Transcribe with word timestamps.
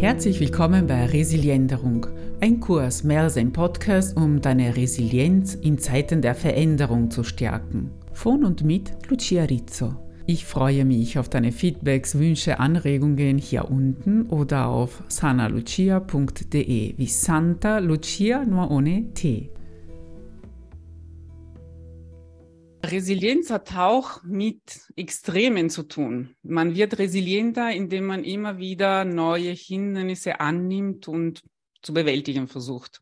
Herzlich 0.00 0.38
willkommen 0.38 0.86
bei 0.86 1.06
Resilienderung, 1.06 2.06
ein 2.40 2.60
Kurs 2.60 3.02
mehr 3.02 3.22
als 3.22 3.36
ein 3.36 3.52
Podcast, 3.52 4.16
um 4.16 4.40
deine 4.40 4.76
Resilienz 4.76 5.56
in 5.56 5.76
Zeiten 5.76 6.22
der 6.22 6.36
Veränderung 6.36 7.10
zu 7.10 7.24
stärken. 7.24 7.90
Von 8.12 8.44
und 8.44 8.62
mit 8.62 8.92
Lucia 9.08 9.42
Rizzo. 9.42 9.96
Ich 10.24 10.44
freue 10.44 10.84
mich 10.84 11.18
auf 11.18 11.28
deine 11.28 11.50
Feedbacks, 11.50 12.16
Wünsche, 12.16 12.60
Anregungen 12.60 13.38
hier 13.38 13.68
unten 13.68 14.26
oder 14.26 14.68
auf 14.68 15.02
sanalucia.de 15.08 16.94
wie 16.96 17.06
Santa 17.06 17.78
Lucia 17.78 18.44
nur 18.44 18.70
ohne 18.70 19.12
T. 19.14 19.50
Resilienz 22.84 23.50
hat 23.50 23.74
auch 23.74 24.22
mit 24.22 24.60
Extremen 24.96 25.68
zu 25.68 25.82
tun. 25.82 26.36
Man 26.42 26.74
wird 26.74 26.98
resilienter, 26.98 27.70
indem 27.72 28.06
man 28.06 28.24
immer 28.24 28.58
wieder 28.58 29.04
neue 29.04 29.50
Hindernisse 29.50 30.40
annimmt 30.40 31.08
und 31.08 31.42
zu 31.82 31.92
bewältigen 31.92 32.48
versucht. 32.48 33.00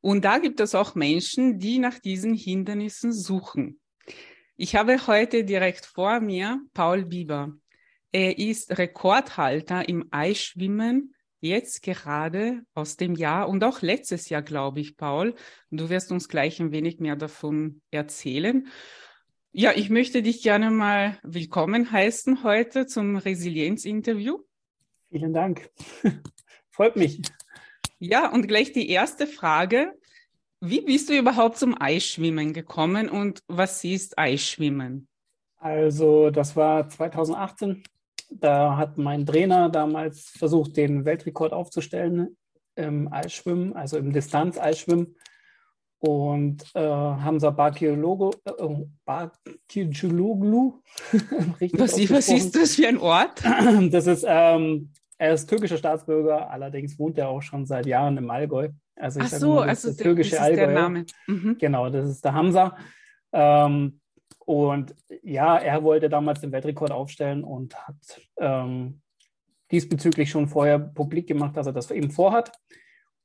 Und 0.00 0.24
da 0.24 0.38
gibt 0.38 0.60
es 0.60 0.74
auch 0.74 0.94
Menschen, 0.94 1.58
die 1.58 1.78
nach 1.78 1.98
diesen 1.98 2.34
Hindernissen 2.34 3.12
suchen. 3.12 3.80
Ich 4.56 4.76
habe 4.76 5.06
heute 5.06 5.44
direkt 5.44 5.86
vor 5.86 6.20
mir 6.20 6.60
Paul 6.74 7.04
Bieber. 7.04 7.52
Er 8.12 8.38
ist 8.38 8.76
Rekordhalter 8.76 9.88
im 9.88 10.08
Eisschwimmen 10.10 11.14
jetzt 11.40 11.82
gerade 11.82 12.62
aus 12.74 12.96
dem 12.96 13.14
Jahr 13.14 13.48
und 13.48 13.64
auch 13.64 13.82
letztes 13.82 14.28
Jahr, 14.28 14.42
glaube 14.42 14.80
ich, 14.80 14.96
Paul. 14.96 15.34
Du 15.70 15.88
wirst 15.88 16.12
uns 16.12 16.28
gleich 16.28 16.60
ein 16.60 16.72
wenig 16.72 17.00
mehr 17.00 17.16
davon 17.16 17.80
erzählen. 17.90 18.68
Ja, 19.52 19.72
ich 19.74 19.90
möchte 19.90 20.22
dich 20.22 20.42
gerne 20.42 20.70
mal 20.70 21.18
willkommen 21.22 21.90
heißen 21.90 22.44
heute 22.44 22.86
zum 22.86 23.16
Resilienz-Interview. 23.16 24.38
Vielen 25.10 25.32
Dank. 25.32 25.70
Freut 26.70 26.96
mich. 26.96 27.20
Ja, 27.98 28.30
und 28.30 28.46
gleich 28.46 28.72
die 28.72 28.88
erste 28.88 29.26
Frage. 29.26 29.92
Wie 30.60 30.82
bist 30.82 31.08
du 31.08 31.18
überhaupt 31.18 31.56
zum 31.56 31.74
Eisschwimmen 31.80 32.52
gekommen 32.52 33.08
und 33.08 33.42
was 33.48 33.82
ist 33.82 34.18
Eisschwimmen? 34.18 35.08
Also, 35.56 36.30
das 36.30 36.54
war 36.54 36.88
2018 36.88 37.82
da 38.30 38.76
hat 38.76 38.98
mein 38.98 39.26
Trainer 39.26 39.68
damals 39.68 40.30
versucht, 40.30 40.76
den 40.76 41.04
Weltrekord 41.04 41.52
aufzustellen 41.52 42.36
im 42.76 43.12
Eisschwimmen, 43.12 43.74
also 43.74 43.98
im 43.98 44.12
Distanz-Eisschwimmen. 44.12 45.16
Und 45.98 46.64
äh, 46.74 46.80
Hamza 46.80 47.50
Bakiroglu, 47.50 48.30
äh, 48.46 48.50
was, 51.78 52.10
was 52.10 52.28
ist 52.28 52.56
das 52.56 52.74
für 52.76 52.88
ein 52.88 52.96
Ort? 52.96 53.42
Das 53.90 54.06
ist, 54.06 54.24
ähm, 54.26 54.92
er 55.18 55.34
ist 55.34 55.46
türkischer 55.46 55.76
Staatsbürger, 55.76 56.50
allerdings 56.50 56.98
wohnt 56.98 57.18
er 57.18 57.28
auch 57.28 57.42
schon 57.42 57.66
seit 57.66 57.84
Jahren 57.84 58.16
im 58.16 58.30
Allgäu. 58.30 58.70
Also 58.96 59.20
ich 59.20 59.26
Ach 59.26 59.38
so, 59.38 59.54
mal, 59.56 59.68
also 59.68 59.92
der, 59.92 60.02
türkische 60.02 60.30
das 60.30 60.38
ist 60.38 60.44
Allgäu. 60.44 60.66
der 60.66 60.74
Name. 60.74 61.04
Mhm. 61.26 61.56
Genau, 61.58 61.90
das 61.90 62.08
ist 62.08 62.24
der 62.24 62.32
Hamza. 62.32 62.76
Ähm, 63.32 63.99
und 64.50 64.96
ja, 65.22 65.58
er 65.58 65.84
wollte 65.84 66.08
damals 66.08 66.40
den 66.40 66.50
Weltrekord 66.50 66.90
aufstellen 66.90 67.44
und 67.44 67.76
hat 67.86 68.20
ähm, 68.36 69.00
diesbezüglich 69.70 70.28
schon 70.28 70.48
vorher 70.48 70.76
publik 70.76 71.28
gemacht, 71.28 71.56
dass 71.56 71.68
er 71.68 71.72
das 71.72 71.92
eben 71.92 72.10
vorhat. 72.10 72.50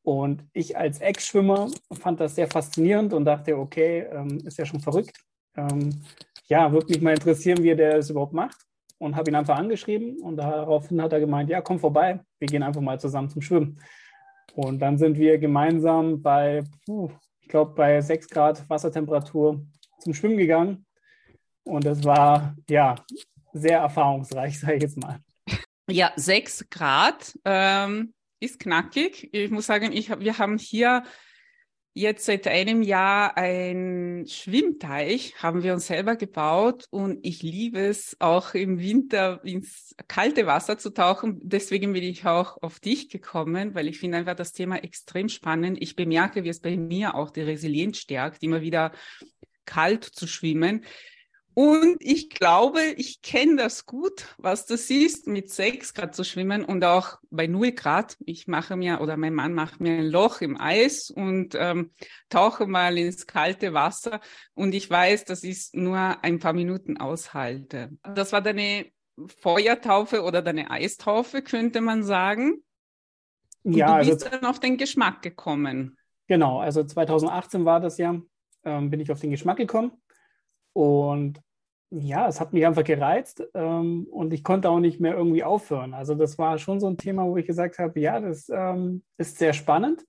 Und 0.04 0.48
ich 0.54 0.78
als 0.78 1.02
Ex-Schwimmer 1.02 1.72
fand 1.94 2.20
das 2.20 2.36
sehr 2.36 2.45
faszinierend 2.45 3.12
und 3.12 3.26
dachte, 3.26 3.58
okay, 3.58 4.02
ähm, 4.02 4.38
ist 4.45 4.59
ja 4.59 4.67
schon 4.67 4.82
verrückt. 4.82 5.17
Ähm, 5.58 6.00
ja, 6.45 6.72
würde 6.72 6.94
mich 6.94 7.02
mal 7.02 7.16
interessieren, 7.16 7.64
wie 7.64 7.70
er 7.70 7.95
das 7.95 8.12
überhaupt 8.12 8.34
macht. 8.34 8.58
Und 9.00 9.16
habe 9.16 9.32
ihn 9.32 9.36
einfach 9.36 9.58
angeschrieben 9.58 10.22
und 10.22 10.38
daraufhin 10.38 11.02
hat 11.02 11.12
er 11.12 11.20
gemeint, 11.20 11.50
ja, 11.50 11.60
komm 11.60 11.80
vorbei, 11.80 12.20
wir 12.38 12.48
gehen 12.48 12.62
einfach 12.62 12.82
mal 12.82 13.00
zusammen 13.00 13.32
zum 13.32 13.42
Schwimmen. 13.42 13.82
Und 14.54 14.78
dann 14.78 15.00
sind 15.00 15.17
wir 15.17 15.39
gemeinsam 15.39 16.22
bei, 16.22 16.64
puh, 16.86 17.10
ich 17.42 17.48
glaube, 17.48 17.73
bei 17.73 18.00
6 18.00 18.30
Grad 18.30 18.70
Wassertemperatur 18.70 19.66
zum 19.98 20.14
Schwimmen 20.14 20.38
gegangen 20.38 20.86
und 21.65 21.86
das 21.86 22.03
war 22.03 22.55
ja 22.70 22.95
sehr 23.53 23.80
erfahrungsreich, 23.80 24.59
sage 24.59 24.76
ich 24.76 24.83
jetzt 24.83 24.98
mal. 24.98 25.20
Ja, 25.89 26.14
sechs 26.15 26.65
Grad 26.70 27.37
ähm, 27.45 28.14
ist 28.39 28.59
knackig. 28.59 29.30
Ich 29.33 29.52
muss 29.52 29.67
sagen, 29.67 29.92
ich, 29.92 30.09
wir 30.09 30.37
haben 30.37 30.58
hier 30.58 31.04
jetzt 31.93 32.25
seit 32.25 32.48
einem 32.48 32.81
Jahr 32.81 33.37
ein 33.37 34.25
Schwimmteich, 34.27 35.42
haben 35.42 35.64
wir 35.64 35.73
uns 35.73 35.87
selber 35.87 36.17
gebaut 36.17 36.86
und 36.89 37.25
ich 37.25 37.42
liebe 37.42 37.80
es 37.80 38.17
auch 38.20 38.54
im 38.54 38.80
Winter 38.80 39.39
ins 39.45 39.95
kalte 40.09 40.45
Wasser 40.45 40.77
zu 40.77 40.89
tauchen. 40.89 41.39
Deswegen 41.42 41.93
bin 41.93 42.04
ich 42.04 42.25
auch 42.25 42.61
auf 42.61 42.81
dich 42.81 43.09
gekommen, 43.09 43.75
weil 43.75 43.87
ich 43.87 43.99
finde 43.99 44.17
einfach 44.17 44.36
das 44.36 44.52
Thema 44.52 44.83
extrem 44.83 45.30
spannend. 45.30 45.77
Ich 45.80 45.95
bemerke, 45.95 46.43
wie 46.43 46.49
es 46.49 46.59
bei 46.59 46.75
mir 46.75 47.15
auch 47.15 47.30
die 47.30 47.42
Resilienz 47.42 47.99
stärkt, 47.99 48.43
immer 48.43 48.61
wieder 48.61 48.92
kalt 49.64 50.04
zu 50.04 50.27
schwimmen. 50.27 50.83
Und 51.55 51.95
ich 52.02 52.30
glaube, 52.30 52.82
ich 52.98 53.21
kenne 53.21 53.55
das 53.55 53.86
gut, 53.86 54.36
was 54.38 54.66
das 54.66 54.89
ist, 54.89 55.26
mit 55.26 55.49
sechs 55.49 55.93
Grad 55.93 56.14
zu 56.14 56.26
schwimmen 56.26 56.66
und 56.66 56.83
auch 56.83 57.17
bei 57.32 57.48
null 57.48 57.71
Grad. 57.71 58.17
Ich 58.26 58.45
mache 58.48 58.76
mir 58.76 58.99
oder 58.99 59.16
mein 59.16 59.33
Mann 59.33 59.54
macht 59.54 59.80
mir 59.80 59.99
ein 59.99 60.05
Loch 60.08 60.42
im 60.42 60.60
Eis 60.60 61.10
und 61.10 61.55
ähm, 61.58 61.92
tauche 62.27 62.67
mal 62.67 62.98
ins 62.98 63.26
kalte 63.26 63.73
Wasser 63.73 64.20
und 64.54 64.76
ich 64.76 64.89
weiß, 64.89 65.23
dass 65.23 65.43
ich 65.43 65.70
nur 65.71 65.98
ein 65.98 66.39
paar 66.39 66.52
Minuten 66.52 66.98
aushalte. 66.98 67.98
Das 68.04 68.33
war 68.33 68.42
deine 68.42 68.87
Feuertaufe 69.39 70.23
oder 70.23 70.42
deine 70.42 70.70
Eistaufe, 70.70 71.42
könnte 71.42 71.80
man 71.80 72.04
sagen. 72.04 72.66
Und 73.64 73.77
ja, 73.77 73.99
du 73.99 74.10
bist 74.10 74.26
also, 74.26 74.30
dann 74.30 74.49
auf 74.49 74.60
den 74.60 74.76
Geschmack 74.76 75.22
gekommen. 75.22 75.98
Genau, 76.27 76.60
also 76.60 76.83
2018 76.83 77.64
war 77.64 77.80
das 77.80 77.98
ja, 77.98 78.20
ähm, 78.66 78.89
bin 78.89 78.99
ich 78.99 79.10
auf 79.10 79.22
den 79.22 79.32
Geschmack 79.32 79.55
gekommen. 79.55 79.93
Und 80.75 81.39
ja, 81.89 82.27
es 82.27 82.41
hat 82.41 82.52
mich 82.52 82.65
einfach 82.65 82.83
gereizt 82.83 83.41
ähm, 83.53 84.08
und 84.11 84.33
ich 84.33 84.43
konnte 84.43 84.69
auch 84.69 84.80
nicht 84.81 84.99
mehr 84.99 85.15
irgendwie 85.15 85.43
aufhören. 85.43 85.93
Also 85.93 86.15
das 86.15 86.37
war 86.37 86.58
schon 86.58 86.81
so 86.81 86.87
ein 86.87 86.97
Thema, 86.97 87.25
wo 87.25 87.37
ich 87.37 87.45
gesagt 87.45 87.80
habe, 87.80 87.97
ja, 87.99 88.19
das 88.19 88.49
ähm, 88.49 89.03
ist 89.17 89.37
sehr 89.37 89.53
spannend. 89.53 90.05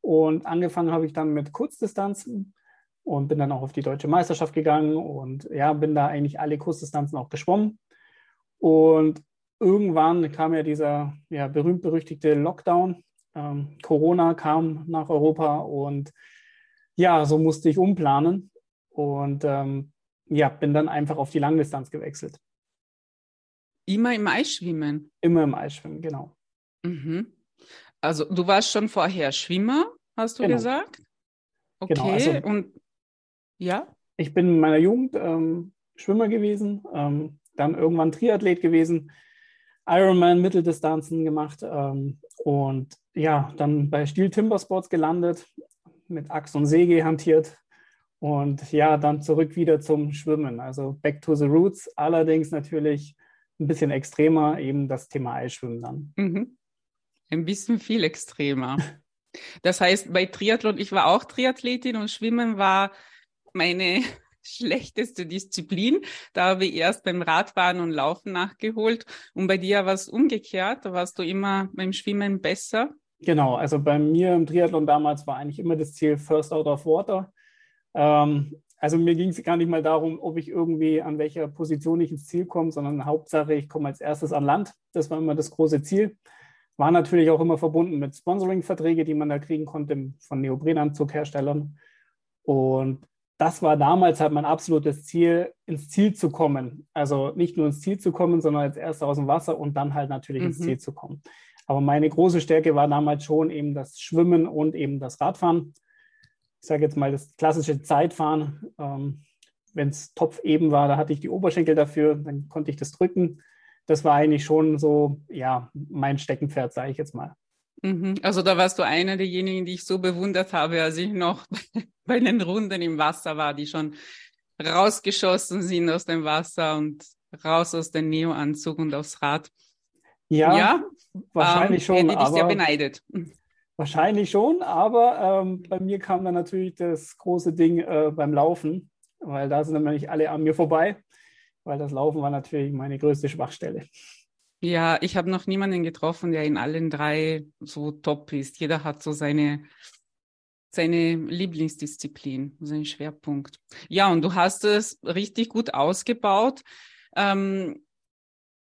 Und 0.00 0.46
angefangen 0.46 0.90
habe 0.90 1.04
ich 1.04 1.12
dann 1.12 1.34
mit 1.34 1.52
Kurzdistanzen 1.52 2.54
und 3.02 3.28
bin 3.28 3.38
dann 3.38 3.52
auch 3.52 3.60
auf 3.60 3.72
die 3.72 3.82
deutsche 3.82 4.08
Meisterschaft 4.08 4.54
gegangen 4.54 4.96
und 4.96 5.48
ja, 5.52 5.74
bin 5.74 5.94
da 5.94 6.06
eigentlich 6.06 6.40
alle 6.40 6.56
Kurzdistanzen 6.56 7.18
auch 7.18 7.28
geschwommen. 7.28 7.78
Und 8.58 9.22
irgendwann 9.60 10.32
kam 10.32 10.54
ja 10.54 10.62
dieser 10.62 11.12
ja, 11.28 11.48
berühmt-berüchtigte 11.48 12.34
Lockdown. 12.34 13.04
Ähm, 13.34 13.76
Corona 13.82 14.32
kam 14.32 14.84
nach 14.86 15.10
Europa 15.10 15.58
und 15.58 16.10
ja, 16.96 17.26
so 17.26 17.38
musste 17.38 17.68
ich 17.68 17.76
umplanen. 17.76 18.50
Und 18.94 19.44
ähm, 19.44 19.92
ja, 20.26 20.48
bin 20.48 20.72
dann 20.72 20.88
einfach 20.88 21.16
auf 21.16 21.30
die 21.30 21.40
Langdistanz 21.40 21.90
gewechselt. 21.90 22.38
Immer 23.86 24.14
im 24.14 24.26
Eisschwimmen? 24.26 25.10
Immer 25.20 25.42
im 25.42 25.54
Eisschwimmen, 25.54 26.00
genau. 26.00 26.34
Mhm. 26.84 27.32
Also 28.00 28.24
du 28.24 28.46
warst 28.46 28.70
schon 28.70 28.88
vorher 28.88 29.32
Schwimmer, 29.32 29.92
hast 30.16 30.38
du 30.38 30.44
genau. 30.44 30.56
gesagt? 30.56 31.02
Okay, 31.80 31.94
genau, 31.94 32.10
also, 32.10 32.30
und 32.44 32.80
ja? 33.58 33.88
Ich 34.16 34.32
bin 34.32 34.48
in 34.48 34.60
meiner 34.60 34.78
Jugend 34.78 35.14
ähm, 35.16 35.72
Schwimmer 35.96 36.28
gewesen, 36.28 36.82
ähm, 36.92 37.38
dann 37.56 37.74
irgendwann 37.74 38.12
Triathlet 38.12 38.60
gewesen, 38.60 39.10
Ironman 39.86 40.40
Mitteldistanzen 40.40 41.24
gemacht 41.24 41.60
ähm, 41.62 42.20
und 42.44 42.96
ja, 43.14 43.52
dann 43.56 43.90
bei 43.90 44.06
Steel 44.06 44.30
Timber 44.30 44.58
Sports 44.58 44.88
gelandet, 44.88 45.46
mit 46.08 46.30
Axt 46.30 46.56
und 46.56 46.66
Säge 46.66 47.04
hantiert, 47.04 47.58
und 48.24 48.72
ja, 48.72 48.96
dann 48.96 49.20
zurück 49.20 49.54
wieder 49.54 49.80
zum 49.80 50.14
Schwimmen. 50.14 50.58
Also 50.58 50.98
back 51.02 51.20
to 51.20 51.34
the 51.34 51.44
roots. 51.44 51.90
Allerdings 51.94 52.52
natürlich 52.52 53.14
ein 53.60 53.66
bisschen 53.66 53.90
extremer, 53.90 54.58
eben 54.58 54.88
das 54.88 55.10
Thema 55.10 55.34
Eisschwimmen 55.34 55.82
dann. 55.82 56.14
Mhm. 56.16 56.56
Ein 57.30 57.44
bisschen 57.44 57.78
viel 57.78 58.02
extremer. 58.02 58.78
Das 59.62 59.80
heißt, 59.80 60.12
bei 60.12 60.26
Triathlon, 60.26 60.78
ich 60.78 60.92
war 60.92 61.08
auch 61.08 61.24
Triathletin 61.24 61.96
und 61.96 62.08
Schwimmen 62.08 62.56
war 62.56 62.92
meine 63.52 64.00
schlechteste 64.42 65.26
Disziplin. 65.26 66.00
Da 66.34 66.50
habe 66.50 66.66
ich 66.66 66.76
erst 66.76 67.02
beim 67.02 67.20
Radfahren 67.20 67.80
und 67.80 67.90
Laufen 67.90 68.30
nachgeholt. 68.30 69.06
Und 69.34 69.48
bei 69.48 69.58
dir 69.58 69.86
war 69.86 69.92
es 69.94 70.08
umgekehrt. 70.08 70.84
Da 70.84 70.92
warst 70.92 71.18
du 71.18 71.24
immer 71.24 71.68
beim 71.72 71.92
Schwimmen 71.92 72.40
besser. 72.40 72.90
Genau, 73.18 73.56
also 73.56 73.80
bei 73.80 73.98
mir 73.98 74.34
im 74.34 74.46
Triathlon 74.46 74.86
damals 74.86 75.26
war 75.26 75.36
eigentlich 75.36 75.58
immer 75.58 75.74
das 75.74 75.94
Ziel 75.94 76.16
First 76.16 76.52
Out 76.52 76.68
of 76.68 76.86
Water. 76.86 77.32
Ähm, 77.94 78.56
also 78.78 78.98
mir 78.98 79.14
ging 79.14 79.30
es 79.30 79.42
gar 79.42 79.56
nicht 79.56 79.68
mal 79.70 79.82
darum, 79.82 80.18
ob 80.20 80.36
ich 80.36 80.48
irgendwie 80.48 81.00
an 81.00 81.18
welcher 81.18 81.48
Position 81.48 82.00
ich 82.00 82.10
ins 82.10 82.26
Ziel 82.26 82.44
komme, 82.44 82.70
sondern 82.70 83.06
Hauptsache, 83.06 83.54
ich 83.54 83.68
komme 83.68 83.88
als 83.88 84.00
erstes 84.00 84.32
an 84.32 84.44
Land. 84.44 84.74
Das 84.92 85.10
war 85.10 85.18
immer 85.18 85.34
das 85.34 85.50
große 85.50 85.82
Ziel. 85.82 86.16
War 86.76 86.90
natürlich 86.90 87.30
auch 87.30 87.40
immer 87.40 87.56
verbunden 87.56 87.98
mit 87.98 88.14
Sponsoring-Verträge, 88.14 89.04
die 89.04 89.14
man 89.14 89.28
da 89.28 89.38
kriegen 89.38 89.64
konnte 89.64 90.12
von 90.18 90.40
Neoprenanzugherstellern. 90.40 91.78
Und 92.42 93.06
das 93.38 93.62
war 93.62 93.76
damals 93.76 94.20
halt 94.20 94.32
mein 94.32 94.44
absolutes 94.44 95.06
Ziel, 95.06 95.52
ins 95.66 95.88
Ziel 95.88 96.14
zu 96.14 96.30
kommen. 96.30 96.86
Also 96.92 97.32
nicht 97.34 97.56
nur 97.56 97.66
ins 97.66 97.80
Ziel 97.80 97.98
zu 97.98 98.12
kommen, 98.12 98.40
sondern 98.40 98.62
als 98.62 98.76
erster 98.76 99.06
aus 99.06 99.16
dem 99.16 99.26
Wasser 99.26 99.58
und 99.58 99.74
dann 99.74 99.94
halt 99.94 100.10
natürlich 100.10 100.42
mhm. 100.42 100.48
ins 100.48 100.60
Ziel 100.60 100.78
zu 100.78 100.92
kommen. 100.92 101.22
Aber 101.66 101.80
meine 101.80 102.08
große 102.08 102.40
Stärke 102.40 102.74
war 102.74 102.88
damals 102.88 103.24
schon 103.24 103.50
eben 103.50 103.74
das 103.74 103.98
Schwimmen 103.98 104.46
und 104.46 104.74
eben 104.74 105.00
das 105.00 105.20
Radfahren. 105.20 105.74
Ich 106.64 106.68
sage 106.68 106.82
jetzt 106.82 106.96
mal 106.96 107.12
das 107.12 107.36
klassische 107.36 107.82
Zeitfahren. 107.82 108.72
Ähm, 108.78 109.22
Wenn 109.74 109.90
es 109.90 110.14
Topf 110.14 110.40
eben 110.44 110.70
war, 110.70 110.88
da 110.88 110.96
hatte 110.96 111.12
ich 111.12 111.20
die 111.20 111.28
Oberschenkel 111.28 111.74
dafür, 111.74 112.14
dann 112.14 112.48
konnte 112.48 112.70
ich 112.70 112.78
das 112.78 112.90
drücken. 112.90 113.42
Das 113.84 114.02
war 114.02 114.14
eigentlich 114.14 114.46
schon 114.46 114.78
so, 114.78 115.20
ja, 115.28 115.70
mein 115.74 116.16
Steckenpferd, 116.16 116.72
sage 116.72 116.90
ich 116.90 116.96
jetzt 116.96 117.14
mal. 117.14 117.36
Mhm. 117.82 118.14
Also 118.22 118.40
da 118.40 118.56
warst 118.56 118.78
du 118.78 118.82
einer 118.82 119.18
derjenigen, 119.18 119.66
die 119.66 119.74
ich 119.74 119.84
so 119.84 119.98
bewundert 119.98 120.54
habe, 120.54 120.82
als 120.82 120.96
ich 120.96 121.12
noch 121.12 121.44
bei 122.06 122.18
den 122.18 122.40
Runden 122.40 122.80
im 122.80 122.96
Wasser 122.96 123.36
war, 123.36 123.52
die 123.52 123.66
schon 123.66 123.94
rausgeschossen 124.64 125.60
sind 125.60 125.90
aus 125.90 126.06
dem 126.06 126.24
Wasser 126.24 126.78
und 126.78 127.04
raus 127.44 127.74
aus 127.74 127.90
dem 127.90 128.08
Neo-Anzug 128.08 128.78
und 128.78 128.94
aufs 128.94 129.20
Rad. 129.20 129.50
Ja, 130.30 130.56
ja 130.56 130.84
wahrscheinlich 131.34 131.82
ähm, 131.82 131.98
schon. 131.98 132.08
Hätte 132.08 132.22
ich 132.22 132.28
sehr 132.28 132.46
beneidet. 132.46 133.02
Wahrscheinlich 133.76 134.30
schon, 134.30 134.62
aber 134.62 135.42
ähm, 135.42 135.64
bei 135.68 135.80
mir 135.80 135.98
kam 135.98 136.24
dann 136.24 136.34
natürlich 136.34 136.76
das 136.76 137.18
große 137.18 137.52
Ding 137.52 137.78
äh, 137.78 138.12
beim 138.14 138.32
Laufen, 138.32 138.90
weil 139.18 139.48
da 139.48 139.64
sind 139.64 139.74
nämlich 139.74 140.08
alle 140.08 140.30
an 140.30 140.44
mir 140.44 140.54
vorbei, 140.54 140.96
weil 141.64 141.78
das 141.78 141.90
Laufen 141.90 142.22
war 142.22 142.30
natürlich 142.30 142.72
meine 142.72 142.98
größte 142.98 143.28
Schwachstelle. 143.28 143.88
Ja, 144.60 144.96
ich 145.02 145.16
habe 145.16 145.28
noch 145.28 145.46
niemanden 145.46 145.82
getroffen, 145.82 146.30
der 146.30 146.44
in 146.44 146.56
allen 146.56 146.88
drei 146.88 147.44
so 147.60 147.90
top 147.90 148.32
ist. 148.32 148.60
Jeder 148.60 148.84
hat 148.84 149.02
so 149.02 149.12
seine, 149.12 149.64
seine 150.70 151.16
Lieblingsdisziplin, 151.16 152.56
seinen 152.60 152.84
Schwerpunkt. 152.84 153.60
Ja, 153.88 154.10
und 154.10 154.22
du 154.22 154.34
hast 154.34 154.64
es 154.64 155.00
richtig 155.04 155.48
gut 155.48 155.74
ausgebaut. 155.74 156.62
Ähm, 157.16 157.84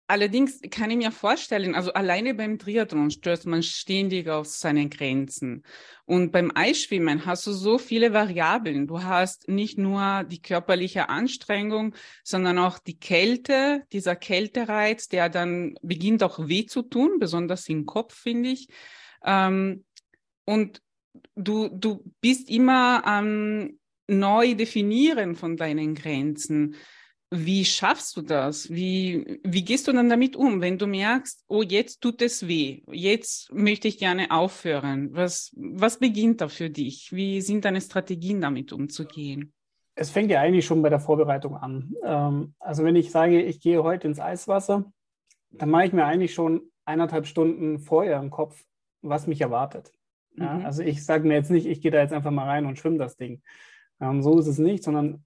Allerdings 0.08 0.60
kann 0.70 0.92
ich 0.92 0.98
mir 0.98 1.12
vorstellen, 1.12 1.74
also 1.74 1.92
alleine 1.94 2.36
beim 2.36 2.60
Triathlon 2.60 3.10
stößt 3.10 3.48
man 3.48 3.64
ständig 3.64 4.30
auf 4.30 4.46
seine 4.46 4.88
Grenzen. 4.88 5.64
Und 6.06 6.32
beim 6.32 6.52
Eisschwimmen 6.54 7.26
hast 7.26 7.48
du 7.48 7.52
so 7.52 7.80
viele 7.80 8.14
Variablen. 8.14 8.86
Du 8.86 9.02
hast 9.02 9.48
nicht 9.48 9.80
nur 9.80 10.24
die 10.24 10.44
körperliche 10.44 11.10
Anstrengung, 11.10 11.96
sondern 12.24 12.60
auch 12.60 12.78
die 12.78 13.00
Kälte, 13.00 13.84
dieser 13.92 14.16
Kältereiz, 14.16 15.08
der 15.08 15.30
dann 15.30 15.74
beginnt 15.82 16.22
auch 16.22 16.48
weh 16.48 16.68
zu 16.68 16.84
tun, 16.84 17.18
besonders 17.20 17.68
im 17.68 17.88
Kopf, 17.88 18.14
finde 18.14 18.50
ich. 18.50 18.68
Ähm, 19.24 19.86
und 20.46 20.84
du, 21.34 21.68
du 21.70 22.04
bist 22.22 22.50
immer 22.52 23.08
am 23.08 23.80
neu 24.08 24.54
definieren 24.54 25.36
von 25.36 25.58
deinen 25.58 25.96
Grenzen. 25.96 26.76
Wie 27.38 27.66
schaffst 27.66 28.16
du 28.18 28.22
das? 28.22 28.70
Wie, 28.70 29.40
wie 29.44 29.64
gehst 29.64 29.88
du 29.88 29.92
dann 29.92 30.10
damit 30.10 30.36
um, 30.36 30.62
wenn 30.62 30.78
du 30.78 30.88
merkst, 30.88 31.44
oh, 31.48 31.62
jetzt 31.62 32.02
tut 32.02 32.22
es 32.22 32.48
weh, 32.48 32.84
jetzt 32.92 33.52
möchte 33.54 33.88
ich 33.88 33.98
gerne 33.98 34.32
aufhören? 34.32 35.10
Was, 35.14 35.52
was 35.56 36.00
beginnt 36.00 36.42
da 36.42 36.48
für 36.48 36.70
dich? 36.70 37.12
Wie 37.12 37.42
sind 37.42 37.66
deine 37.66 37.82
Strategien 37.82 38.42
damit 38.42 38.72
umzugehen? 38.72 39.54
Es 39.96 40.10
fängt 40.10 40.30
ja 40.30 40.42
eigentlich 40.42 40.66
schon 40.66 40.82
bei 40.82 40.90
der 40.90 41.00
Vorbereitung 41.00 41.56
an. 41.56 41.94
Ähm, 42.04 42.54
also 42.60 42.84
wenn 42.84 42.96
ich 42.96 43.12
sage, 43.12 43.42
ich 43.42 43.60
gehe 43.62 43.84
heute 43.84 44.08
ins 44.08 44.20
Eiswasser, 44.20 44.92
dann 45.52 45.70
mache 45.70 45.86
ich 45.86 45.94
mir 45.94 46.06
eigentlich 46.06 46.34
schon 46.34 46.70
eineinhalb 46.86 47.28
Stunden 47.28 47.80
vorher 47.80 48.20
im 48.20 48.30
Kopf, 48.30 48.64
was 49.02 49.28
mich 49.28 49.42
erwartet. 49.42 49.92
Ja, 50.38 50.56
mhm. 50.56 50.66
Also 50.66 50.84
ich 50.84 51.04
sage 51.06 51.28
mir 51.28 51.36
jetzt 51.36 51.52
nicht, 51.52 51.66
ich 51.66 51.82
gehe 51.82 51.92
da 51.92 52.00
jetzt 52.00 52.14
einfach 52.14 52.32
mal 52.32 52.48
rein 52.48 52.66
und 52.66 52.78
schwimme 52.78 52.98
das 52.98 53.16
Ding. 53.16 53.42
Ähm, 54.02 54.22
so 54.22 54.38
ist 54.40 54.48
es 54.48 54.58
nicht, 54.58 54.84
sondern 54.84 55.24